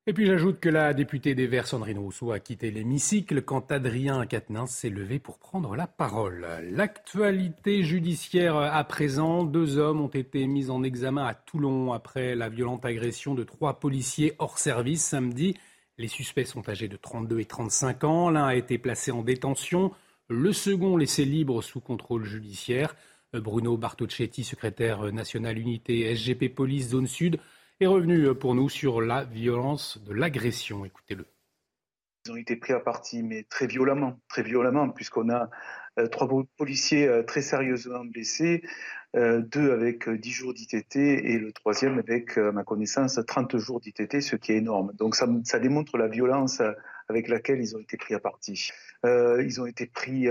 et 0.09 0.13
puis 0.13 0.25
j'ajoute 0.25 0.61
que 0.61 0.69
la 0.69 0.93
députée 0.93 1.35
des 1.35 1.47
Verts, 1.47 1.67
Sandrine 1.67 1.99
Rousseau, 1.99 2.31
a 2.31 2.39
quitté 2.39 2.71
l'hémicycle 2.71 3.41
quand 3.41 3.73
Adrien 3.73 4.25
Quatennens 4.25 4.71
s'est 4.71 4.89
levé 4.89 5.19
pour 5.19 5.37
prendre 5.37 5.75
la 5.75 5.85
parole. 5.85 6.47
L'actualité 6.71 7.83
judiciaire 7.83 8.55
à 8.55 8.83
présent, 8.85 9.43
deux 9.43 9.77
hommes 9.77 9.99
ont 9.99 10.07
été 10.07 10.47
mis 10.47 10.69
en 10.69 10.81
examen 10.81 11.25
à 11.25 11.33
Toulon 11.33 11.91
après 11.91 12.35
la 12.35 12.47
violente 12.47 12.85
agression 12.85 13.35
de 13.35 13.43
trois 13.43 13.81
policiers 13.81 14.33
hors 14.39 14.59
service 14.59 15.03
samedi. 15.03 15.57
Les 15.97 16.07
suspects 16.07 16.45
sont 16.45 16.69
âgés 16.69 16.87
de 16.87 16.95
32 16.95 17.41
et 17.41 17.45
35 17.45 18.05
ans. 18.05 18.29
L'un 18.29 18.45
a 18.45 18.55
été 18.55 18.77
placé 18.77 19.11
en 19.11 19.23
détention, 19.23 19.91
le 20.29 20.53
second 20.53 20.95
laissé 20.95 21.25
libre 21.25 21.61
sous 21.61 21.81
contrôle 21.81 22.23
judiciaire. 22.23 22.95
Bruno 23.33 23.75
Bartocchetti, 23.75 24.45
secrétaire 24.45 25.11
national 25.11 25.57
unité 25.57 26.15
SGP 26.15 26.47
Police 26.47 26.89
Zone 26.91 27.07
Sud, 27.07 27.39
est 27.79 27.87
revenu 27.87 28.25
euh, 28.25 28.33
pour 28.33 28.55
nous 28.55 28.69
sur 28.69 29.01
la 29.01 29.23
violence 29.23 29.99
de 30.03 30.13
l'agression. 30.13 30.85
Écoutez-le. 30.85 31.25
Ils 32.25 32.31
ont 32.31 32.35
été 32.35 32.55
pris 32.55 32.73
à 32.73 32.79
partie, 32.79 33.23
mais 33.23 33.43
très 33.43 33.67
violemment, 33.67 34.19
très 34.27 34.43
violemment, 34.43 34.89
puisqu'on 34.89 35.29
a 35.29 35.49
euh, 35.99 36.07
trois 36.07 36.27
policiers 36.57 37.07
euh, 37.07 37.23
très 37.23 37.41
sérieusement 37.41 38.03
blessés, 38.03 38.63
deux 39.15 39.71
avec 39.71 40.07
10 40.07 40.31
jours 40.31 40.53
d'ITT 40.53 40.95
et 40.97 41.39
le 41.39 41.51
troisième 41.51 41.97
avec, 41.97 42.37
à 42.37 42.51
ma 42.51 42.63
connaissance, 42.63 43.19
30 43.25 43.57
jours 43.57 43.79
d'ITT, 43.79 44.21
ce 44.21 44.35
qui 44.35 44.51
est 44.51 44.57
énorme. 44.57 44.91
Donc 44.93 45.15
ça, 45.15 45.25
démontre 45.59 45.97
la 45.97 46.07
violence 46.07 46.61
avec 47.07 47.27
laquelle 47.27 47.59
ils 47.59 47.75
ont 47.75 47.79
été 47.79 47.97
pris 47.97 48.13
à 48.13 48.19
partie. 48.19 48.69
ils 49.05 49.59
ont 49.59 49.65
été 49.65 49.87
pris 49.87 50.27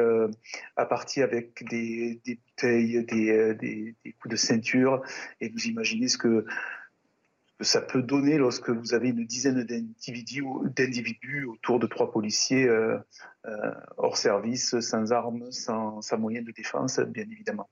à 0.77 0.87
partie 0.87 1.23
avec 1.23 1.65
des, 1.69 2.21
bouteilles, 2.27 3.05
des 3.07 3.97
coups 4.21 4.31
de 4.31 4.37
ceinture, 4.37 5.03
et 5.41 5.49
vous 5.49 5.67
imaginez 5.67 6.07
ce 6.07 6.19
que 6.19 6.47
ça 7.61 7.81
peut 7.81 8.03
donner 8.03 8.37
lorsque 8.39 8.71
vous 8.71 8.95
avez 8.95 9.09
une 9.09 9.25
dizaine 9.25 9.65
d'individus 9.65 11.45
autour 11.45 11.79
de 11.79 11.87
trois 11.87 12.11
policiers 12.11 12.69
euh, 12.69 12.99
euh, 13.47 13.73
hors 13.97 14.17
service, 14.17 14.79
sans 14.81 15.13
armes, 15.13 15.51
sans, 15.51 16.03
sans 16.03 16.19
moyens 16.19 16.47
de 16.47 16.53
défense, 16.53 17.01
bien 17.01 17.25
évidemment. 17.31 17.69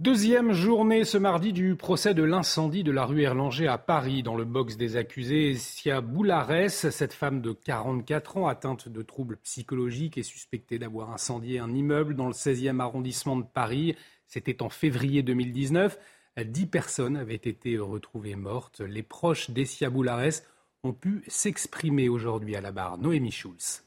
Deuxième 0.00 0.52
journée 0.52 1.04
ce 1.04 1.18
mardi 1.18 1.52
du 1.52 1.76
procès 1.76 2.14
de 2.14 2.22
l'incendie 2.22 2.82
de 2.82 2.90
la 2.90 3.04
rue 3.04 3.20
Erlanger 3.20 3.68
à 3.68 3.76
Paris. 3.76 4.22
Dans 4.22 4.34
le 4.34 4.46
box 4.46 4.78
des 4.78 4.96
accusés, 4.96 5.56
Sia 5.56 6.00
Boulares, 6.00 6.70
cette 6.70 7.12
femme 7.12 7.42
de 7.42 7.52
44 7.52 8.38
ans 8.38 8.46
atteinte 8.46 8.88
de 8.88 9.02
troubles 9.02 9.36
psychologiques 9.42 10.16
et 10.16 10.22
suspectée 10.22 10.78
d'avoir 10.78 11.12
incendié 11.12 11.58
un 11.58 11.74
immeuble 11.74 12.14
dans 12.14 12.28
le 12.28 12.32
16e 12.32 12.80
arrondissement 12.80 13.36
de 13.36 13.44
Paris. 13.44 13.94
C'était 14.26 14.62
en 14.62 14.70
février 14.70 15.22
2019. 15.22 15.98
Dix 16.38 16.66
personnes 16.66 17.16
avaient 17.16 17.34
été 17.34 17.78
retrouvées 17.78 18.36
mortes. 18.36 18.80
Les 18.80 19.02
proches 19.02 19.50
d'Essia 19.50 19.90
Boulares 19.90 20.42
ont 20.84 20.92
pu 20.92 21.22
s'exprimer 21.26 22.08
aujourd'hui 22.08 22.56
à 22.56 22.60
la 22.60 22.72
barre. 22.72 22.98
Noémie 22.98 23.32
Schulz. 23.32 23.82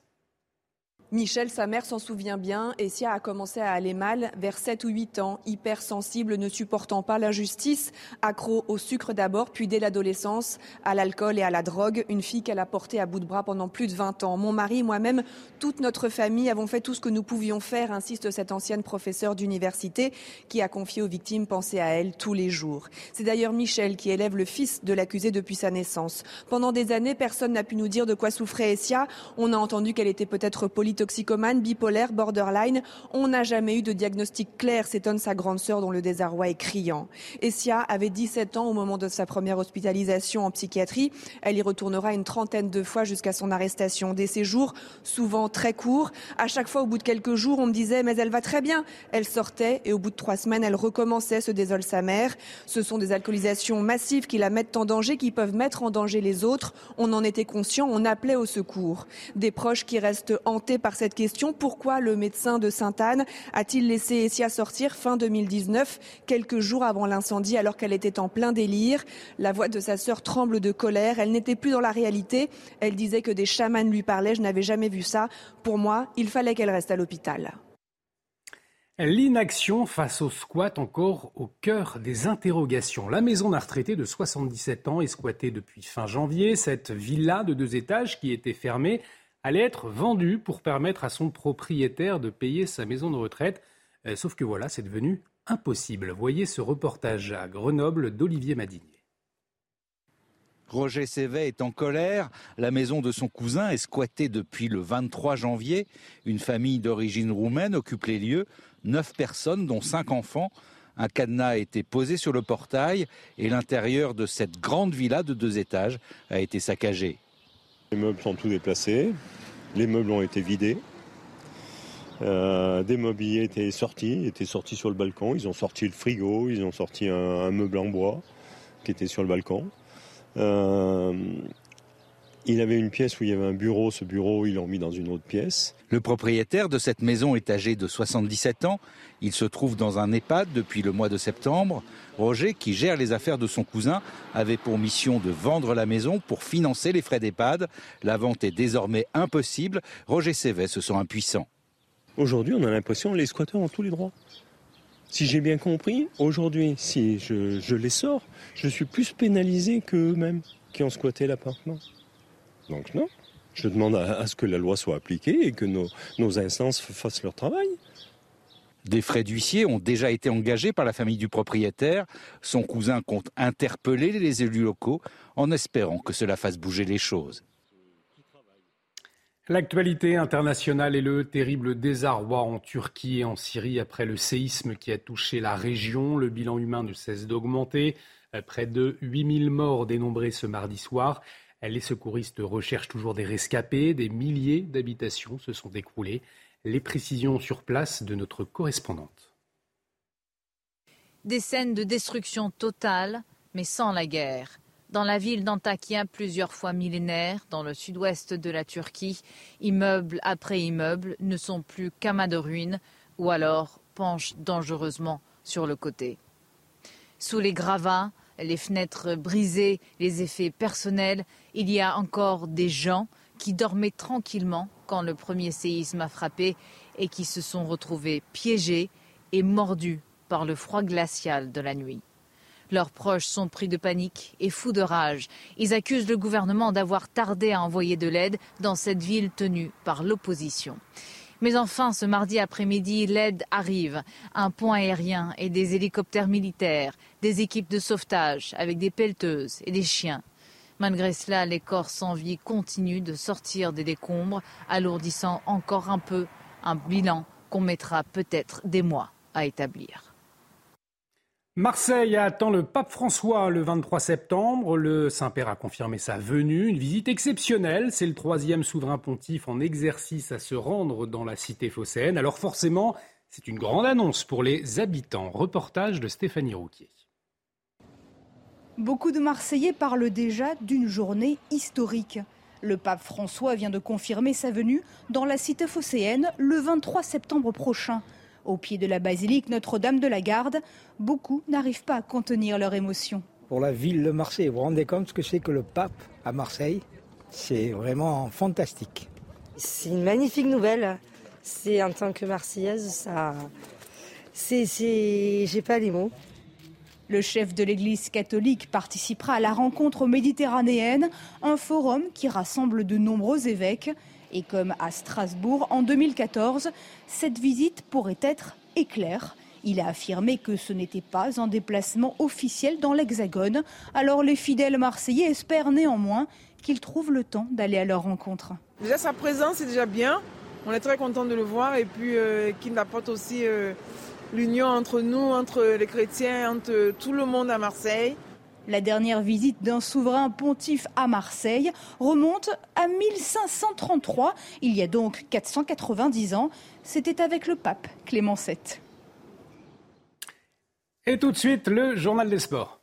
Michel, 1.13 1.51
sa 1.51 1.67
mère, 1.67 1.85
s'en 1.85 1.99
souvient 1.99 2.39
bien. 2.39 2.73
Essia 2.79 3.11
a 3.11 3.19
commencé 3.19 3.59
à 3.59 3.71
aller 3.71 3.93
mal 3.93 4.31
vers 4.35 4.57
7 4.57 4.83
ou 4.83 4.87
8 4.87 5.19
ans, 5.19 5.39
hypersensible, 5.45 6.37
ne 6.37 6.49
supportant 6.49 7.03
pas 7.03 7.19
la 7.19 7.31
justice, 7.31 7.91
accro 8.23 8.65
au 8.67 8.79
sucre 8.79 9.13
d'abord, 9.13 9.51
puis 9.51 9.67
dès 9.67 9.77
l'adolescence, 9.77 10.57
à 10.83 10.95
l'alcool 10.95 11.37
et 11.37 11.43
à 11.43 11.51
la 11.51 11.61
drogue. 11.61 12.03
Une 12.09 12.23
fille 12.23 12.41
qu'elle 12.41 12.57
a 12.57 12.65
portée 12.65 12.99
à 12.99 13.05
bout 13.05 13.19
de 13.19 13.25
bras 13.25 13.43
pendant 13.43 13.67
plus 13.67 13.85
de 13.85 13.93
20 13.93 14.23
ans. 14.23 14.37
Mon 14.37 14.53
mari, 14.53 14.81
moi-même, 14.81 15.21
toute 15.59 15.81
notre 15.81 16.09
famille 16.09 16.49
avons 16.49 16.65
fait 16.65 16.81
tout 16.81 16.95
ce 16.95 16.99
que 16.99 17.09
nous 17.09 17.21
pouvions 17.21 17.59
faire, 17.59 17.91
insiste 17.91 18.31
cette 18.31 18.51
ancienne 18.51 18.81
professeure 18.81 19.35
d'université 19.35 20.13
qui 20.49 20.63
a 20.63 20.67
confié 20.67 21.03
aux 21.03 21.07
victimes 21.07 21.45
penser 21.45 21.79
à 21.79 21.89
elle 21.89 22.17
tous 22.17 22.33
les 22.33 22.49
jours. 22.49 22.87
C'est 23.11 23.23
d'ailleurs 23.23 23.53
Michel 23.53 23.97
qui 23.97 24.09
élève 24.09 24.35
le 24.35 24.45
fils 24.45 24.83
de 24.83 24.93
l'accusé 24.93 25.29
depuis 25.29 25.53
sa 25.53 25.69
naissance. 25.69 26.23
Pendant 26.49 26.71
des 26.71 26.91
années, 26.91 27.13
personne 27.13 27.53
n'a 27.53 27.63
pu 27.63 27.75
nous 27.75 27.87
dire 27.87 28.07
de 28.07 28.15
quoi 28.15 28.31
souffrait 28.31 28.71
Essia. 28.71 29.07
On 29.37 29.53
a 29.53 29.57
entendu 29.57 29.93
qu'elle 29.93 30.07
était 30.07 30.25
peut-être 30.25 30.67
politique 30.67 31.02
toxicomane, 31.03 31.59
bipolaire, 31.59 32.13
borderline. 32.13 32.81
On 33.11 33.27
n'a 33.27 33.43
jamais 33.43 33.77
eu 33.77 33.81
de 33.81 33.91
diagnostic 33.91 34.57
clair, 34.57 34.87
s'étonne 34.87 35.19
sa 35.19 35.35
grande 35.35 35.59
sœur 35.59 35.81
dont 35.81 35.91
le 35.91 36.01
désarroi 36.01 36.47
est 36.47 36.55
criant. 36.55 37.09
Essia 37.41 37.81
avait 37.81 38.09
17 38.09 38.55
ans 38.55 38.67
au 38.67 38.73
moment 38.73 38.97
de 38.97 39.09
sa 39.09 39.25
première 39.25 39.57
hospitalisation 39.57 40.45
en 40.45 40.51
psychiatrie. 40.51 41.11
Elle 41.41 41.57
y 41.57 41.61
retournera 41.61 42.13
une 42.13 42.23
trentaine 42.23 42.69
de 42.69 42.83
fois 42.83 43.03
jusqu'à 43.03 43.33
son 43.33 43.51
arrestation. 43.51 44.13
Des 44.13 44.27
séjours 44.27 44.73
souvent 45.03 45.49
très 45.49 45.73
courts. 45.73 46.11
À 46.37 46.47
chaque 46.47 46.69
fois, 46.69 46.83
au 46.83 46.85
bout 46.85 46.97
de 46.97 47.03
quelques 47.03 47.35
jours, 47.35 47.59
on 47.59 47.65
me 47.65 47.73
disait 47.73 48.01
mais 48.01 48.15
elle 48.15 48.29
va 48.29 48.39
très 48.39 48.61
bien. 48.61 48.85
Elle 49.11 49.25
sortait 49.25 49.81
et 49.83 49.91
au 49.91 49.99
bout 49.99 50.09
de 50.09 50.15
trois 50.15 50.37
semaines, 50.37 50.63
elle 50.63 50.75
recommençait, 50.75 51.41
se 51.41 51.51
désole 51.51 51.83
sa 51.83 52.01
mère. 52.01 52.33
Ce 52.65 52.81
sont 52.81 52.97
des 52.97 53.11
alcoolisations 53.11 53.81
massives 53.81 54.25
qui 54.25 54.37
la 54.37 54.49
mettent 54.49 54.77
en 54.77 54.85
danger, 54.85 55.17
qui 55.17 55.31
peuvent 55.31 55.53
mettre 55.53 55.83
en 55.83 55.91
danger 55.91 56.21
les 56.21 56.45
autres. 56.45 56.73
On 56.97 57.11
en 57.11 57.25
était 57.25 57.43
conscient, 57.43 57.89
on 57.91 58.05
appelait 58.05 58.37
au 58.37 58.45
secours. 58.45 59.05
Des 59.35 59.51
proches 59.51 59.85
qui 59.85 59.99
restent 59.99 60.39
hantés 60.45 60.77
par 60.77 60.92
cette 60.95 61.13
question. 61.13 61.53
Pourquoi 61.53 61.99
le 61.99 62.15
médecin 62.15 62.59
de 62.59 62.69
Sainte-Anne 62.69 63.25
a-t-il 63.53 63.87
laissé 63.87 64.15
Essia 64.15 64.49
sortir 64.49 64.95
fin 64.95 65.17
2019, 65.17 65.99
quelques 66.25 66.59
jours 66.59 66.83
avant 66.83 67.05
l'incendie, 67.05 67.57
alors 67.57 67.77
qu'elle 67.77 67.93
était 67.93 68.19
en 68.19 68.29
plein 68.29 68.51
délire? 68.51 69.03
La 69.39 69.51
voix 69.51 69.67
de 69.67 69.79
sa 69.79 69.97
sœur 69.97 70.21
tremble 70.21 70.59
de 70.59 70.71
colère. 70.71 71.19
Elle 71.19 71.31
n'était 71.31 71.55
plus 71.55 71.71
dans 71.71 71.79
la 71.79 71.91
réalité. 71.91 72.49
Elle 72.79 72.95
disait 72.95 73.21
que 73.21 73.31
des 73.31 73.45
chamans 73.45 73.89
lui 73.89 74.03
parlaient. 74.03 74.35
Je 74.35 74.41
n'avais 74.41 74.61
jamais 74.61 74.89
vu 74.89 75.01
ça. 75.01 75.29
Pour 75.63 75.77
moi, 75.77 76.07
il 76.17 76.29
fallait 76.29 76.55
qu'elle 76.55 76.69
reste 76.69 76.91
à 76.91 76.95
l'hôpital. 76.95 77.53
L'inaction 78.99 79.87
face 79.87 80.21
au 80.21 80.29
squat 80.29 80.77
encore 80.77 81.31
au 81.33 81.47
cœur 81.47 81.97
des 81.99 82.27
interrogations. 82.27 83.09
La 83.09 83.21
maison 83.21 83.49
d'un 83.49 83.57
retraité 83.57 83.95
de 83.95 84.05
77 84.05 84.87
ans 84.87 85.01
est 85.01 85.07
squattée 85.07 85.49
depuis 85.49 85.81
fin 85.81 86.05
janvier. 86.05 86.55
Cette 86.55 86.91
villa 86.91 87.43
de 87.43 87.55
deux 87.55 87.75
étages 87.75 88.19
qui 88.19 88.31
était 88.31 88.53
fermée 88.53 89.01
allait 89.43 89.61
être 89.61 89.89
vendu 89.89 90.39
pour 90.39 90.61
permettre 90.61 91.03
à 91.03 91.09
son 91.09 91.29
propriétaire 91.29 92.19
de 92.19 92.29
payer 92.29 92.65
sa 92.65 92.85
maison 92.85 93.11
de 93.11 93.17
retraite. 93.17 93.61
Euh, 94.07 94.15
sauf 94.15 94.35
que 94.35 94.43
voilà, 94.43 94.69
c'est 94.69 94.81
devenu 94.81 95.21
impossible. 95.47 96.11
Voyez 96.11 96.45
ce 96.45 96.61
reportage 96.61 97.33
à 97.33 97.47
Grenoble 97.47 98.11
d'Olivier 98.11 98.55
Madinier. 98.55 98.87
Roger 100.69 101.05
Sévet 101.05 101.47
est 101.47 101.61
en 101.61 101.71
colère. 101.71 102.29
La 102.57 102.71
maison 102.71 103.01
de 103.01 103.11
son 103.11 103.27
cousin 103.27 103.69
est 103.69 103.77
squattée 103.77 104.29
depuis 104.29 104.69
le 104.69 104.79
23 104.79 105.35
janvier. 105.35 105.87
Une 106.25 106.39
famille 106.39 106.79
d'origine 106.79 107.31
roumaine 107.31 107.75
occupe 107.75 108.05
les 108.05 108.17
lieux. 108.17 108.47
Neuf 108.83 109.13
personnes, 109.13 109.67
dont 109.67 109.81
cinq 109.81 110.11
enfants. 110.11 110.51
Un 110.97 111.07
cadenas 111.07 111.49
a 111.49 111.57
été 111.57 111.83
posé 111.83 112.17
sur 112.17 112.31
le 112.31 112.41
portail 112.41 113.07
et 113.37 113.49
l'intérieur 113.49 114.13
de 114.13 114.25
cette 114.25 114.59
grande 114.59 114.93
villa 114.93 115.23
de 115.23 115.33
deux 115.33 115.57
étages 115.57 115.99
a 116.29 116.39
été 116.39 116.59
saccagé. 116.59 117.19
Les 117.93 117.99
meubles 117.99 118.23
sont 118.23 118.33
tous 118.33 118.49
déplacés, 118.49 119.13
les 119.75 119.85
meubles 119.85 120.09
ont 120.09 120.23
été 120.23 120.41
vidés. 120.41 120.79
des 122.21 122.97
mobiliers 122.97 123.43
étaient 123.43 123.69
sortis, 123.69 124.25
étaient 124.25 124.45
sortis 124.45 124.75
sur 124.75 124.89
le 124.89 124.95
balcon. 124.95 125.35
Ils 125.35 125.47
ont 125.47 125.53
sorti 125.53 125.85
le 125.85 125.91
frigo, 125.91 126.49
ils 126.49 126.63
ont 126.63 126.71
sorti 126.71 127.07
un, 127.07 127.51
meuble 127.51 127.77
en 127.77 127.85
bois 127.85 128.23
qui 128.83 128.89
était 128.89 129.05
sur 129.05 129.21
le 129.21 129.27
balcon. 129.27 129.67
Il 132.45 132.59
avait 132.59 132.77
une 132.77 132.89
pièce 132.89 133.19
où 133.19 133.23
il 133.23 133.29
y 133.29 133.33
avait 133.33 133.45
un 133.45 133.53
bureau. 133.53 133.89
Ce 133.89 134.03
bureau, 134.03 134.45
ils 134.45 134.55
l'ont 134.55 134.67
mis 134.67 134.79
dans 134.79 134.91
une 134.91 135.07
autre 135.07 135.23
pièce. 135.23 135.75
Le 135.89 136.01
propriétaire 136.01 136.67
de 136.67 136.77
cette 136.77 137.01
maison 137.01 137.35
est 137.35 137.49
âgé 137.49 137.77
de 137.77 137.87
77 137.87 138.65
ans. 138.65 138.81
Il 139.21 139.31
se 139.31 139.45
trouve 139.45 139.77
dans 139.77 139.97
un 139.97 140.11
EHPAD 140.11 140.49
depuis 140.53 140.81
le 140.81 140.91
mois 140.91 141.07
de 141.07 141.17
septembre. 141.17 141.83
Roger, 142.17 142.53
qui 142.53 142.73
gère 142.73 142.97
les 142.97 143.13
affaires 143.13 143.37
de 143.37 143.47
son 143.47 143.63
cousin, 143.63 144.01
avait 144.33 144.57
pour 144.57 144.77
mission 144.77 145.19
de 145.19 145.31
vendre 145.31 145.73
la 145.73 145.85
maison 145.85 146.19
pour 146.19 146.43
financer 146.43 146.91
les 146.91 147.01
frais 147.01 147.21
d'EHPAD. 147.21 147.67
La 148.03 148.17
vente 148.17 148.43
est 148.43 148.51
désormais 148.51 149.05
impossible. 149.13 149.81
Roger 150.07 150.33
Sévet 150.33 150.67
se 150.67 150.81
sent 150.81 150.95
impuissant. 150.95 151.47
Aujourd'hui, 152.17 152.53
on 152.55 152.63
a 152.63 152.69
l'impression 152.69 153.13
que 153.13 153.17
les 153.17 153.25
squatteurs 153.25 153.61
ont 153.61 153.69
tous 153.69 153.83
les 153.83 153.89
droits. 153.89 154.11
Si 155.07 155.25
j'ai 155.27 155.39
bien 155.39 155.57
compris, 155.57 156.07
aujourd'hui, 156.19 156.73
si 156.75 157.19
je, 157.19 157.59
je 157.59 157.75
les 157.75 157.89
sors, 157.89 158.21
je 158.55 158.67
suis 158.67 158.85
plus 158.85 159.13
pénalisé 159.13 159.79
qu'eux-mêmes 159.79 160.41
qui 160.73 160.83
ont 160.83 160.89
squatté 160.89 161.27
l'appartement. 161.27 161.77
Donc 162.69 162.93
non, 162.95 163.07
je 163.53 163.67
demande 163.67 163.95
à, 163.95 164.25
ce 164.27 164.35
que 164.35 164.45
la 164.45 164.57
loi 164.57 164.77
soit 164.77 164.95
appliquée 164.95 165.47
et 165.47 165.51
que 165.51 165.65
nos, 165.65 165.87
nos 166.19 166.39
instances 166.39 166.79
fassent 166.79 167.23
leur 167.23 167.33
travail. 167.33 167.67
Des 168.85 169.01
frais 169.01 169.23
d'huissier 169.23 169.65
ont 169.65 169.79
déjà 169.79 170.11
été 170.11 170.29
engagés 170.29 170.73
par 170.73 170.83
la 170.83 170.91
famille 170.91 171.17
du 171.17 171.29
propriétaire. 171.29 172.05
Son 172.41 172.63
cousin 172.63 173.01
compte 173.01 173.29
interpeller 173.37 174.11
les 174.11 174.43
élus 174.43 174.63
locaux 174.63 175.01
en 175.35 175.51
espérant 175.51 175.99
que 175.99 176.11
cela 176.11 176.35
fasse 176.35 176.57
bouger 176.57 176.83
les 176.83 176.97
choses. 176.97 177.43
L'actualité 179.49 180.15
internationale 180.15 180.95
et 180.95 181.01
le 181.01 181.25
terrible 181.25 181.77
désarroi 181.77 182.39
en 182.39 182.59
Turquie 182.59 183.19
et 183.19 183.23
en 183.25 183.35
Syrie 183.35 183.79
après 183.79 184.05
le 184.05 184.15
séisme 184.15 184.75
qui 184.75 184.91
a 184.91 184.97
touché 184.97 185.39
la 185.41 185.55
région. 185.55 186.17
Le 186.17 186.29
bilan 186.29 186.57
humain 186.57 186.83
ne 186.83 186.93
cesse 186.93 187.27
d'augmenter. 187.27 187.95
Près 188.47 188.65
de 188.65 188.97
8000 189.01 189.49
morts 189.49 189.85
dénombrés 189.85 190.31
ce 190.31 190.47
mardi 190.47 190.77
soir. 190.77 191.21
Les 191.69 191.79
secouristes 191.79 192.41
recherchent 192.41 192.89
toujours 192.89 193.13
des 193.13 193.23
rescapés. 193.23 193.93
Des 193.93 194.09
milliers 194.09 194.61
d'habitations 194.61 195.39
se 195.39 195.53
sont 195.53 195.71
écroulées. 195.71 196.21
Les 196.65 196.81
précisions 196.81 197.39
sur 197.39 197.63
place 197.63 198.03
de 198.03 198.15
notre 198.15 198.43
correspondante. 198.43 199.33
Des 201.23 201.39
scènes 201.39 201.73
de 201.73 201.83
destruction 201.83 202.51
totale, 202.51 203.23
mais 203.53 203.63
sans 203.63 203.93
la 203.93 204.05
guerre. 204.05 204.59
Dans 204.89 205.05
la 205.05 205.17
ville 205.17 205.45
d'Antakya, 205.45 206.05
plusieurs 206.05 206.53
fois 206.53 206.73
millénaire, 206.73 207.45
dans 207.49 207.63
le 207.63 207.73
sud-ouest 207.73 208.33
de 208.33 208.49
la 208.49 208.65
Turquie, 208.65 209.21
immeuble 209.61 210.19
après 210.21 210.61
immeuble 210.61 211.15
ne 211.19 211.37
sont 211.37 211.61
plus 211.61 211.91
qu'amas 211.99 212.27
de 212.27 212.37
ruines 212.37 212.79
ou 213.17 213.31
alors 213.31 213.79
penchent 213.95 214.35
dangereusement 214.37 215.21
sur 215.43 215.65
le 215.65 215.75
côté. 215.77 216.17
Sous 217.19 217.39
les 217.39 217.53
gravats, 217.53 218.11
les 218.39 218.57
fenêtres 218.57 219.15
brisées, 219.15 219.79
les 219.99 220.21
effets 220.21 220.51
personnels, 220.51 221.25
il 221.53 221.69
y 221.69 221.79
a 221.79 221.97
encore 221.97 222.47
des 222.47 222.69
gens 222.69 223.07
qui 223.37 223.53
dormaient 223.53 223.91
tranquillement 223.91 224.69
quand 224.87 225.01
le 225.01 225.15
premier 225.15 225.51
séisme 225.51 226.01
a 226.01 226.09
frappé 226.09 226.55
et 226.97 227.07
qui 227.07 227.25
se 227.25 227.41
sont 227.41 227.65
retrouvés 227.65 228.21
piégés 228.33 228.89
et 229.31 229.43
mordus 229.43 230.01
par 230.29 230.45
le 230.45 230.55
froid 230.55 230.83
glacial 230.83 231.51
de 231.51 231.61
la 231.61 231.75
nuit. 231.75 232.01
Leurs 232.71 232.91
proches 232.91 233.25
sont 233.25 233.49
pris 233.49 233.67
de 233.67 233.77
panique 233.77 234.35
et 234.39 234.49
fous 234.49 234.71
de 234.71 234.81
rage. 234.81 235.27
Ils 235.57 235.73
accusent 235.73 236.07
le 236.07 236.17
gouvernement 236.17 236.71
d'avoir 236.71 237.07
tardé 237.07 237.51
à 237.51 237.61
envoyer 237.61 237.97
de 237.97 238.07
l'aide 238.07 238.37
dans 238.61 238.75
cette 238.75 239.03
ville 239.03 239.29
tenue 239.29 239.71
par 239.83 240.03
l'opposition. 240.03 240.77
Mais 241.43 241.57
enfin, 241.57 241.91
ce 241.91 242.05
mardi 242.05 242.39
après-midi, 242.39 243.05
l'aide 243.05 243.43
arrive. 243.51 244.01
Un 244.33 244.49
pont 244.49 244.71
aérien 244.71 245.33
et 245.37 245.49
des 245.49 245.75
hélicoptères 245.75 246.29
militaires, 246.29 246.93
des 247.21 247.41
équipes 247.41 247.69
de 247.69 247.79
sauvetage 247.79 248.55
avec 248.57 248.77
des 248.77 248.89
pelleteuses 248.89 249.61
et 249.65 249.71
des 249.73 249.83
chiens. 249.83 250.21
Malgré 250.79 251.11
cela, 251.11 251.45
les 251.45 251.59
corps 251.59 251.89
sans 251.89 252.13
vie 252.13 252.37
continuent 252.37 253.03
de 253.03 253.13
sortir 253.13 253.73
des 253.73 253.83
décombres, 253.83 254.41
alourdissant 254.69 255.41
encore 255.45 255.89
un 255.89 255.99
peu 255.99 256.27
un 256.63 256.75
bilan 256.75 257.25
qu'on 257.49 257.59
mettra 257.59 258.03
peut-être 258.03 258.61
des 258.63 258.81
mois 258.81 259.11
à 259.33 259.43
établir. 259.43 260.12
Marseille 261.55 262.15
attend 262.15 262.49
le 262.49 262.63
pape 262.63 262.89
François 262.89 263.51
le 263.51 263.61
23 263.61 263.99
septembre. 263.99 264.75
Le 264.75 265.11
Saint-Père 265.11 265.49
a 265.49 265.55
confirmé 265.55 265.99
sa 265.99 266.17
venue, 266.17 266.67
une 266.67 266.79
visite 266.79 267.07
exceptionnelle. 267.07 267.91
C'est 267.91 268.07
le 268.07 268.15
troisième 268.15 268.63
souverain 268.63 268.97
pontife 268.97 269.47
en 269.47 269.59
exercice 269.59 270.31
à 270.31 270.39
se 270.39 270.55
rendre 270.55 271.05
dans 271.05 271.23
la 271.23 271.35
cité 271.35 271.69
phocéenne. 271.69 272.17
Alors 272.17 272.39
forcément, 272.39 272.95
c'est 273.29 273.47
une 273.47 273.59
grande 273.59 273.85
annonce 273.85 274.23
pour 274.23 274.41
les 274.41 274.79
habitants. 274.79 275.29
Reportage 275.29 275.99
de 275.99 276.07
Stéphanie 276.07 276.55
Rouquier. 276.55 276.89
Beaucoup 278.79 279.11
de 279.11 279.19
Marseillais 279.19 279.73
parlent 279.73 280.09
déjà 280.09 280.55
d'une 280.59 280.87
journée 280.87 281.37
historique. 281.51 282.17
Le 282.61 282.77
pape 282.77 283.03
François 283.03 283.53
vient 283.53 283.69
de 283.69 283.77
confirmer 283.77 284.33
sa 284.33 284.49
venue 284.49 284.81
dans 285.11 285.25
la 285.25 285.37
cité 285.37 285.67
phocéenne 285.67 286.31
le 286.39 286.55
23 286.55 287.03
septembre 287.03 287.51
prochain. 287.51 288.01
Au 288.45 288.57
pied 288.57 288.77
de 288.77 288.87
la 288.87 288.99
basilique 288.99 289.49
Notre-Dame 289.49 289.99
de 289.99 290.07
la 290.07 290.21
Garde, 290.21 290.57
beaucoup 290.99 291.43
n'arrivent 291.47 291.83
pas 291.83 291.95
à 291.95 292.01
contenir 292.01 292.57
leur 292.57 292.73
émotion. 292.73 293.23
Pour 293.47 293.59
la 293.59 293.71
ville 293.71 294.03
de 294.03 294.11
Marseille, 294.11 294.47
vous 294.47 294.55
vous 294.55 294.61
rendez 294.61 294.85
compte 294.85 295.09
ce 295.09 295.13
que 295.13 295.21
c'est 295.21 295.39
que 295.39 295.51
le 295.51 295.63
pape 295.63 295.91
à 296.25 296.31
Marseille? 296.31 296.81
C'est 297.29 297.69
vraiment 297.69 298.29
fantastique. 298.29 299.09
C'est 299.55 299.89
une 299.89 300.03
magnifique 300.03 300.45
nouvelle. 300.45 300.97
C'est 301.41 301.81
en 301.83 301.91
tant 301.91 302.13
que 302.13 302.25
Marseillaise, 302.25 302.89
ça. 302.89 303.33
C'est. 304.33 304.65
J'ai 304.65 305.61
pas 305.61 305.79
les 305.79 305.91
mots. 305.91 306.11
Le 307.09 307.21
chef 307.21 307.53
de 307.53 307.63
l'Église 307.63 308.09
catholique 308.09 308.71
participera 308.71 309.33
à 309.33 309.39
la 309.39 309.53
rencontre 309.53 310.07
méditerranéenne, 310.07 311.09
un 311.41 311.57
forum 311.57 312.03
qui 312.13 312.29
rassemble 312.29 312.85
de 312.85 312.97
nombreux 312.97 313.47
évêques. 313.47 313.91
Et 314.33 314.41
comme 314.41 314.73
à 314.79 314.89
Strasbourg 314.89 315.67
en 315.69 315.83
2014, 315.83 316.71
cette 317.05 317.37
visite 317.37 317.83
pourrait 317.83 318.17
être 318.21 318.55
éclair. 318.75 319.35
Il 319.63 319.79
a 319.79 319.87
affirmé 319.87 320.39
que 320.39 320.57
ce 320.57 320.73
n'était 320.73 321.01
pas 321.01 321.39
un 321.39 321.47
déplacement 321.47 322.15
officiel 322.17 322.79
dans 322.79 322.93
l'Hexagone. 322.93 323.63
Alors 323.93 324.23
les 324.23 324.35
fidèles 324.35 324.77
marseillais 324.77 325.29
espèrent 325.29 325.71
néanmoins 325.71 326.27
qu'il 326.63 326.79
trouve 326.79 327.11
le 327.11 327.23
temps 327.23 327.47
d'aller 327.51 327.77
à 327.77 327.85
leur 327.85 328.01
rencontre. 328.01 328.53
Déjà 328.81 328.97
sa 328.97 329.13
présence 329.13 329.61
est 329.61 329.67
déjà 329.67 329.85
bien. 329.85 330.19
On 330.65 330.71
est 330.71 330.79
très 330.79 330.97
content 330.97 331.25
de 331.25 331.35
le 331.35 331.43
voir 331.43 331.75
et 331.75 331.85
puis 331.85 332.17
euh, 332.17 332.51
qu'il 332.59 332.77
apporte 332.79 333.09
aussi 333.09 333.45
euh, 333.45 333.73
l'union 334.33 334.65
entre 334.65 335.01
nous, 335.01 335.19
entre 335.19 335.63
les 335.77 335.85
chrétiens, 335.85 336.51
entre 336.55 336.91
tout 336.99 337.13
le 337.13 337.25
monde 337.25 337.51
à 337.51 337.59
Marseille. 337.59 338.15
La 338.67 338.79
dernière 338.79 339.21
visite 339.21 339.61
d'un 339.61 339.81
souverain 339.81 340.29
pontife 340.29 340.87
à 340.95 341.07
Marseille 341.07 341.71
remonte 341.99 342.49
à 342.75 342.87
1533, 342.87 344.35
il 344.61 344.73
y 344.73 344.81
a 344.81 344.87
donc 344.87 345.25
490 345.29 346.33
ans. 346.33 346.49
C'était 346.81 347.21
avec 347.21 347.47
le 347.47 347.55
pape 347.55 347.87
Clément 348.05 348.35
VII. 348.35 348.57
Et 351.05 351.19
tout 351.19 351.31
de 351.33 351.37
suite, 351.37 351.67
le 351.67 351.97
journal 351.97 352.29
des 352.29 352.39
sports. 352.39 352.79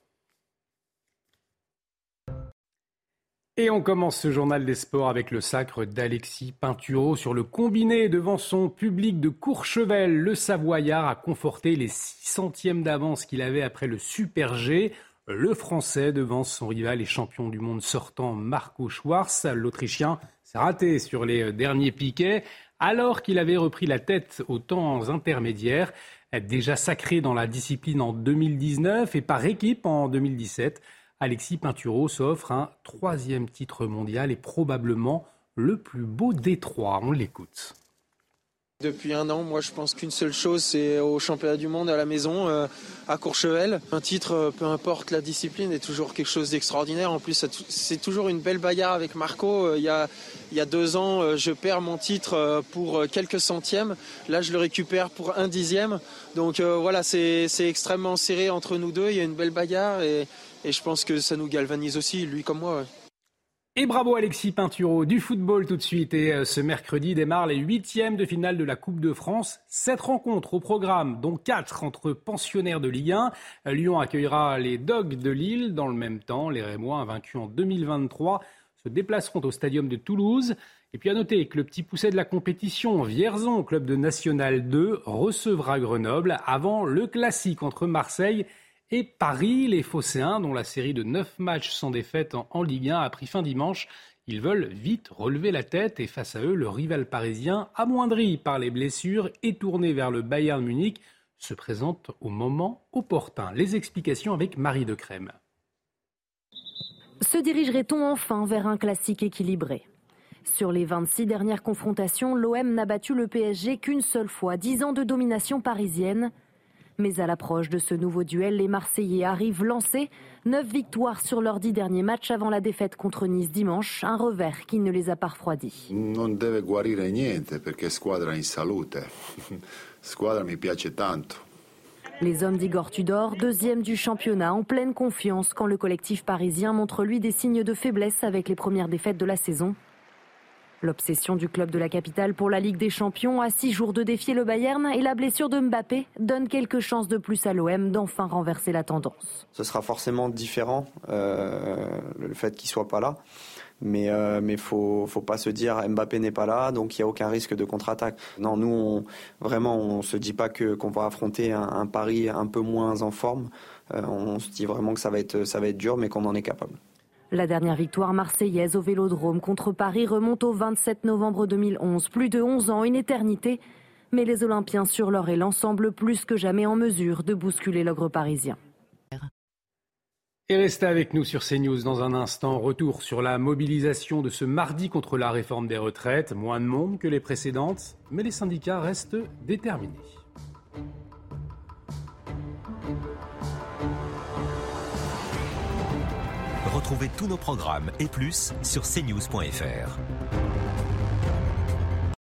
Et 3.57 3.69
on 3.69 3.83
commence 3.83 4.19
ce 4.19 4.31
journal 4.31 4.64
des 4.64 4.75
sports 4.75 5.09
avec 5.09 5.31
le 5.31 5.40
sacre 5.40 5.85
d'Alexis 5.85 6.53
Pinturo 6.53 7.16
sur 7.16 7.35
le 7.35 7.43
combiné 7.43 8.09
devant 8.09 8.38
son 8.38 8.71
public 8.71 9.21
de 9.21 9.29
Courchevel. 9.29 10.16
Le 10.16 10.35
Savoyard 10.35 11.09
a 11.09 11.14
conforté 11.14 11.77
les 11.77 11.88
6 11.88 12.27
centièmes 12.27 12.83
d'avance 12.83 13.27
qu'il 13.27 13.43
avait 13.43 13.62
après 13.62 13.87
le 13.87 13.99
Super 13.99 14.55
G. 14.55 14.93
Le 15.33 15.55
Français 15.55 16.12
devance 16.12 16.53
son 16.53 16.66
rival 16.66 17.01
et 17.01 17.05
champion 17.05 17.51
du 17.51 17.61
monde 17.61 17.83
sortant 17.83 18.33
Marco 18.33 18.88
Schwarz. 18.88 19.47
L'Autrichien 19.55 20.19
s'est 20.43 20.59
raté 20.59 20.99
sur 20.99 21.25
les 21.25 21.53
derniers 21.53 21.93
piquets 21.93 22.43
alors 22.81 23.23
qu'il 23.23 23.38
avait 23.38 23.57
repris 23.57 23.87
la 23.87 24.01
tête 24.01 24.43
aux 24.49 24.59
temps 24.59 25.09
intermédiaires. 25.09 25.93
Déjà 26.33 26.75
sacré 26.75 27.21
dans 27.21 27.33
la 27.33 27.47
discipline 27.47 28.01
en 28.01 28.12
2019 28.12 29.14
et 29.14 29.21
par 29.21 29.45
équipe 29.45 29.87
en 29.87 30.09
2017, 30.09 30.83
Alexis 31.21 31.59
Pinturo 31.59 32.09
s'offre 32.09 32.51
un 32.51 32.71
troisième 32.83 33.49
titre 33.49 33.87
mondial 33.87 34.33
et 34.33 34.37
probablement 34.37 35.29
le 35.55 35.81
plus 35.81 36.07
beau 36.07 36.33
des 36.33 36.59
trois. 36.59 36.99
On 37.05 37.12
l'écoute. 37.12 37.80
Depuis 38.83 39.12
un 39.12 39.29
an, 39.29 39.43
moi 39.43 39.61
je 39.61 39.73
pense 39.73 39.93
qu'une 39.93 40.11
seule 40.11 40.33
chose, 40.33 40.64
c'est 40.64 41.01
au 41.01 41.19
championnat 41.19 41.59
du 41.59 41.69
monde 41.69 41.90
à 41.90 41.99
la 41.99 42.07
maison, 42.07 42.49
euh, 42.49 42.66
à 43.09 43.19
Courchevel. 43.19 43.79
Un 43.93 44.01
titre, 44.01 44.33
euh, 44.33 44.51
peu 44.51 44.64
importe 44.64 45.11
la 45.11 45.21
discipline, 45.21 45.71
est 45.71 45.85
toujours 45.85 46.14
quelque 46.14 46.31
chose 46.31 46.49
d'extraordinaire. 46.49 47.12
En 47.12 47.19
plus, 47.19 47.45
c'est 47.69 48.01
toujours 48.01 48.31
une 48.31 48.40
belle 48.40 48.57
bagarre 48.57 48.95
avec 48.95 49.16
Marco. 49.16 49.66
Euh, 49.66 49.77
il 49.77 49.83
y 49.83 50.61
a, 50.61 50.64
deux 50.64 50.97
ans, 50.97 51.37
je 51.37 51.53
perds 51.53 51.83
mon 51.83 51.99
titre 51.99 52.64
pour 52.71 53.05
quelques 53.12 53.38
centièmes. 53.38 53.97
Là, 54.31 54.40
je 54.40 54.51
le 54.51 54.57
récupère 54.57 55.11
pour 55.11 55.37
un 55.37 55.47
dixième. 55.47 56.01
Donc 56.35 56.61
voilà, 56.61 57.03
c'est 57.03 57.51
extrêmement 57.61 58.16
serré 58.16 58.49
entre 58.49 58.79
nous 58.79 58.93
deux. 58.93 59.11
Il 59.11 59.16
y 59.16 59.21
a 59.21 59.25
une 59.25 59.35
belle 59.35 59.51
bagarre 59.51 60.01
et, 60.01 60.27
et, 60.64 60.73
je 60.73 60.83
pense 60.83 61.05
que 61.05 61.21
ça 61.21 61.37
nous 61.37 61.49
galvanise 61.49 61.99
aussi, 61.99 62.25
lui 62.25 62.43
comme 62.43 62.61
moi. 62.61 62.87
Et 63.76 63.87
bravo 63.87 64.16
Alexis 64.16 64.50
Pinturo 64.50 65.04
du 65.04 65.20
football 65.20 65.64
tout 65.64 65.76
de 65.76 65.83
suite. 65.83 66.12
Et 66.12 66.33
euh, 66.33 66.44
ce 66.44 66.61
mercredi 66.61 67.14
démarre 67.14 67.46
les 67.46 67.54
huitièmes 67.54 68.16
de 68.16 68.24
finale 68.24 68.59
de 68.59 68.64
la 68.64 68.74
Coupe 68.74 68.98
de 68.98 69.12
France. 69.12 69.61
Sept 69.68 70.00
rencontres 70.00 70.54
au 70.54 70.61
programme, 70.61 71.20
dont 71.20 71.37
quatre 71.37 71.85
entre 71.85 72.12
pensionnaires 72.12 72.80
de 72.80 72.88
Ligue 72.88 73.12
1. 73.12 73.30
Euh, 73.68 73.72
Lyon 73.72 74.00
accueillera 74.00 74.59
les 74.59 74.76
Dogs 74.76 75.14
de 75.14 75.30
Lille. 75.30 75.72
Dans 75.72 75.87
le 75.87 75.94
même 75.94 76.18
temps, 76.18 76.50
les 76.50 76.62
Rémois, 76.62 77.04
vaincus 77.04 77.40
en 77.40 77.46
2023, 77.46 78.40
se 78.83 78.88
déplaceront 78.88 79.40
au 79.42 79.52
stadium 79.52 79.88
de 79.88 79.94
Toulouse. 79.94 80.56
Et 80.92 80.98
puis 80.98 81.09
à 81.09 81.14
noter 81.14 81.46
que 81.46 81.56
le 81.56 81.62
petit 81.62 81.85
pousset 81.85 82.11
de 82.11 82.16
la 82.16 82.24
compétition, 82.24 83.04
Vierzon, 83.04 83.62
club 83.62 83.85
de 83.85 83.94
National 83.94 84.68
2, 84.68 85.02
recevra 85.04 85.78
Grenoble 85.78 86.38
avant 86.44 86.85
le 86.85 87.06
classique 87.06 87.62
entre 87.62 87.87
Marseille 87.87 88.40
et 88.40 88.46
Paris, 89.18 89.68
les 89.68 89.83
Phocéens, 89.83 90.40
dont 90.40 90.53
la 90.53 90.64
série 90.64 90.94
de 90.94 91.03
9 91.03 91.38
matchs 91.38 91.70
sans 91.70 91.90
défaite 91.90 92.35
en, 92.35 92.62
Ligue 92.62 92.90
1 92.90 92.98
a 92.98 93.11
pris 93.11 93.26
fin 93.26 93.42
dimanche, 93.42 93.88
ils 94.26 94.40
veulent 94.40 94.66
vite 94.66 95.09
relever 95.11 95.53
la 95.53 95.62
tête 95.62 96.00
et 96.00 96.07
face 96.07 96.35
à 96.37 96.40
eux, 96.40 96.55
le 96.55 96.68
rival 96.68 97.07
parisien, 97.07 97.68
amoindri 97.74 98.37
par 98.37 98.59
les 98.59 98.70
blessures 98.70 99.31
et 99.42 99.55
tourné 99.57 99.92
vers 99.92 100.11
le 100.11 100.22
Bayern 100.22 100.64
Munich, 100.64 101.00
se 101.38 101.55
présente 101.55 102.11
au 102.20 102.29
moment 102.29 102.87
opportun. 102.92 103.53
Les 103.55 103.76
explications 103.76 104.35
avec 104.35 104.59
Marie 104.59 104.85
de 104.85 104.94
Crème. 104.94 105.33
Se 107.20 107.38
dirigerait-on 107.38 108.05
enfin 108.05 108.44
vers 108.44 108.66
un 108.66 108.76
classique 108.76 109.22
équilibré? 109.22 109.87
Sur 110.44 110.72
les 110.72 110.85
26 110.85 111.26
dernières 111.26 111.62
confrontations, 111.62 112.35
l'OM 112.35 112.74
n'a 112.74 112.87
battu 112.87 113.14
le 113.14 113.29
PSG 113.29 113.79
qu'une 113.79 114.00
seule 114.00 114.29
fois, 114.29 114.57
10 114.57 114.83
ans 114.83 114.92
de 114.92 115.05
domination 115.05 115.61
parisienne. 115.61 116.33
Mais 117.00 117.18
à 117.18 117.26
l'approche 117.26 117.70
de 117.70 117.78
ce 117.78 117.94
nouveau 117.94 118.24
duel, 118.24 118.58
les 118.58 118.68
Marseillais 118.68 119.24
arrivent 119.24 119.64
lancés. 119.64 120.10
Neuf 120.44 120.66
victoires 120.66 121.22
sur 121.22 121.40
leurs 121.40 121.58
dix 121.58 121.72
derniers 121.72 122.02
matchs 122.02 122.30
avant 122.30 122.50
la 122.50 122.60
défaite 122.60 122.94
contre 122.94 123.26
Nice 123.26 123.50
dimanche, 123.50 124.04
un 124.04 124.18
revers 124.18 124.66
qui 124.66 124.80
ne 124.80 124.90
les 124.90 125.08
a 125.08 125.16
pas 125.16 125.28
refroidis. 125.28 125.88
Non 125.90 126.28
deve 126.28 126.60
guarire 126.60 127.10
niente 127.10 127.58
perché 127.58 127.88
squadra 127.88 128.32
in 128.32 128.42
salute. 128.42 128.98
squadra 130.02 130.44
mi 130.44 130.58
piace 130.58 130.94
tanto. 130.94 131.36
Les 132.20 132.44
hommes 132.44 132.58
d'Igor 132.58 132.90
Tudor, 132.90 133.34
deuxième 133.36 133.80
du 133.80 133.96
championnat, 133.96 134.52
en 134.52 134.62
pleine 134.62 134.92
confiance 134.92 135.54
quand 135.54 135.66
le 135.66 135.78
collectif 135.78 136.22
parisien 136.22 136.74
montre 136.74 137.02
lui 137.02 137.18
des 137.18 137.32
signes 137.32 137.62
de 137.62 137.72
faiblesse 137.72 138.22
avec 138.24 138.50
les 138.50 138.56
premières 138.56 138.88
défaites 138.88 139.16
de 139.16 139.24
la 139.24 139.36
saison. 139.36 139.74
L'obsession 140.83 141.37
du 141.37 141.51
club 141.51 141.71
de 141.71 141.79
la 141.79 141.90
capitale 141.90 142.33
pour 142.33 142.49
la 142.49 142.59
Ligue 142.59 142.79
des 142.79 142.88
Champions 142.88 143.43
à 143.43 143.51
six 143.51 143.71
jours 143.71 143.93
de 143.93 144.03
défier 144.03 144.33
le 144.33 144.45
Bayern 144.45 144.87
et 144.87 145.03
la 145.03 145.14
blessure 145.14 145.51
de 145.51 145.61
Mbappé 145.61 146.07
donnent 146.19 146.49
quelques 146.49 146.81
chances 146.81 147.07
de 147.07 147.19
plus 147.19 147.45
à 147.47 147.53
l'OM 147.53 147.90
d'enfin 147.90 148.25
renverser 148.25 148.73
la 148.73 148.83
tendance. 148.83 149.47
Ce 149.53 149.62
sera 149.62 149.83
forcément 149.83 150.31
différent 150.31 150.87
euh, 151.11 151.87
le 152.19 152.33
fait 152.33 152.57
qu'il 152.57 152.71
soit 152.71 152.88
pas 152.88 153.01
là. 153.01 153.19
Mais 153.83 154.05
il 154.05 154.09
euh, 154.09 154.40
mais 154.43 154.57
faut 154.57 155.07
faut 155.07 155.21
pas 155.21 155.37
se 155.37 155.51
dire 155.51 155.87
Mbappé 155.87 156.19
n'est 156.19 156.31
pas 156.31 156.47
là 156.47 156.73
donc 156.73 156.99
il 156.99 157.03
y 157.03 157.05
a 157.05 157.07
aucun 157.07 157.29
risque 157.29 157.55
de 157.55 157.64
contre-attaque. 157.64 158.19
Non 158.38 158.57
nous 158.57 159.05
vraiment 159.40 159.77
on 159.77 160.01
se 160.01 160.16
dit 160.16 160.33
pas 160.33 160.49
que 160.49 160.75
qu'on 160.75 160.90
va 160.90 161.05
affronter 161.05 161.53
un, 161.53 161.87
Paris 161.87 162.31
un 162.31 162.47
peu 162.47 162.61
moins 162.61 163.03
en 163.03 163.11
forme. 163.11 163.51
Euh, 163.95 164.03
on 164.07 164.38
se 164.38 164.49
dit 164.51 164.64
vraiment 164.64 164.95
que 164.95 165.01
ça 165.01 165.11
va 165.11 165.19
être 165.19 165.45
ça 165.45 165.61
va 165.61 165.69
être 165.69 165.79
dur 165.79 165.99
mais 165.99 166.09
qu'on 166.09 166.25
en 166.25 166.35
est 166.35 166.43
capable. 166.43 166.75
La 167.33 167.47
dernière 167.47 167.77
victoire 167.77 168.12
marseillaise 168.12 168.75
au 168.75 168.81
Vélodrome 168.81 169.40
contre 169.40 169.71
Paris 169.71 170.05
remonte 170.05 170.43
au 170.43 170.53
27 170.53 171.05
novembre 171.05 171.47
2011. 171.47 172.09
Plus 172.09 172.29
de 172.29 172.43
11 172.43 172.71
ans, 172.71 172.83
une 172.83 172.97
éternité. 172.97 173.61
Mais 174.11 174.25
les 174.25 174.43
Olympiens 174.43 174.85
sur 174.85 175.12
leur 175.12 175.29
élan 175.29 175.53
semblent 175.53 175.93
plus 175.93 176.25
que 176.25 176.37
jamais 176.37 176.66
en 176.66 176.75
mesure 176.75 177.23
de 177.23 177.35
bousculer 177.35 177.85
l'ogre 177.85 178.09
parisien. 178.09 178.57
Et 180.49 180.57
restez 180.57 180.87
avec 180.87 181.14
nous 181.14 181.23
sur 181.23 181.45
CNews 181.45 181.85
dans 181.85 182.03
un 182.03 182.14
instant. 182.14 182.59
Retour 182.59 183.01
sur 183.01 183.23
la 183.23 183.38
mobilisation 183.38 184.23
de 184.23 184.29
ce 184.29 184.45
mardi 184.45 184.88
contre 184.88 185.16
la 185.16 185.31
réforme 185.31 185.69
des 185.69 185.79
retraites. 185.79 186.33
Moins 186.33 186.59
de 186.59 186.66
monde 186.66 186.99
que 186.99 187.07
les 187.07 187.21
précédentes, 187.21 187.97
mais 188.11 188.25
les 188.25 188.33
syndicats 188.33 188.81
restent 188.81 189.19
déterminés. 189.47 189.95
Retrouvez 196.81 197.11
tous 197.14 197.27
nos 197.27 197.37
programmes 197.37 197.90
et 197.99 198.07
plus 198.07 198.55
sur 198.62 198.85
cnews.fr. 198.85 199.99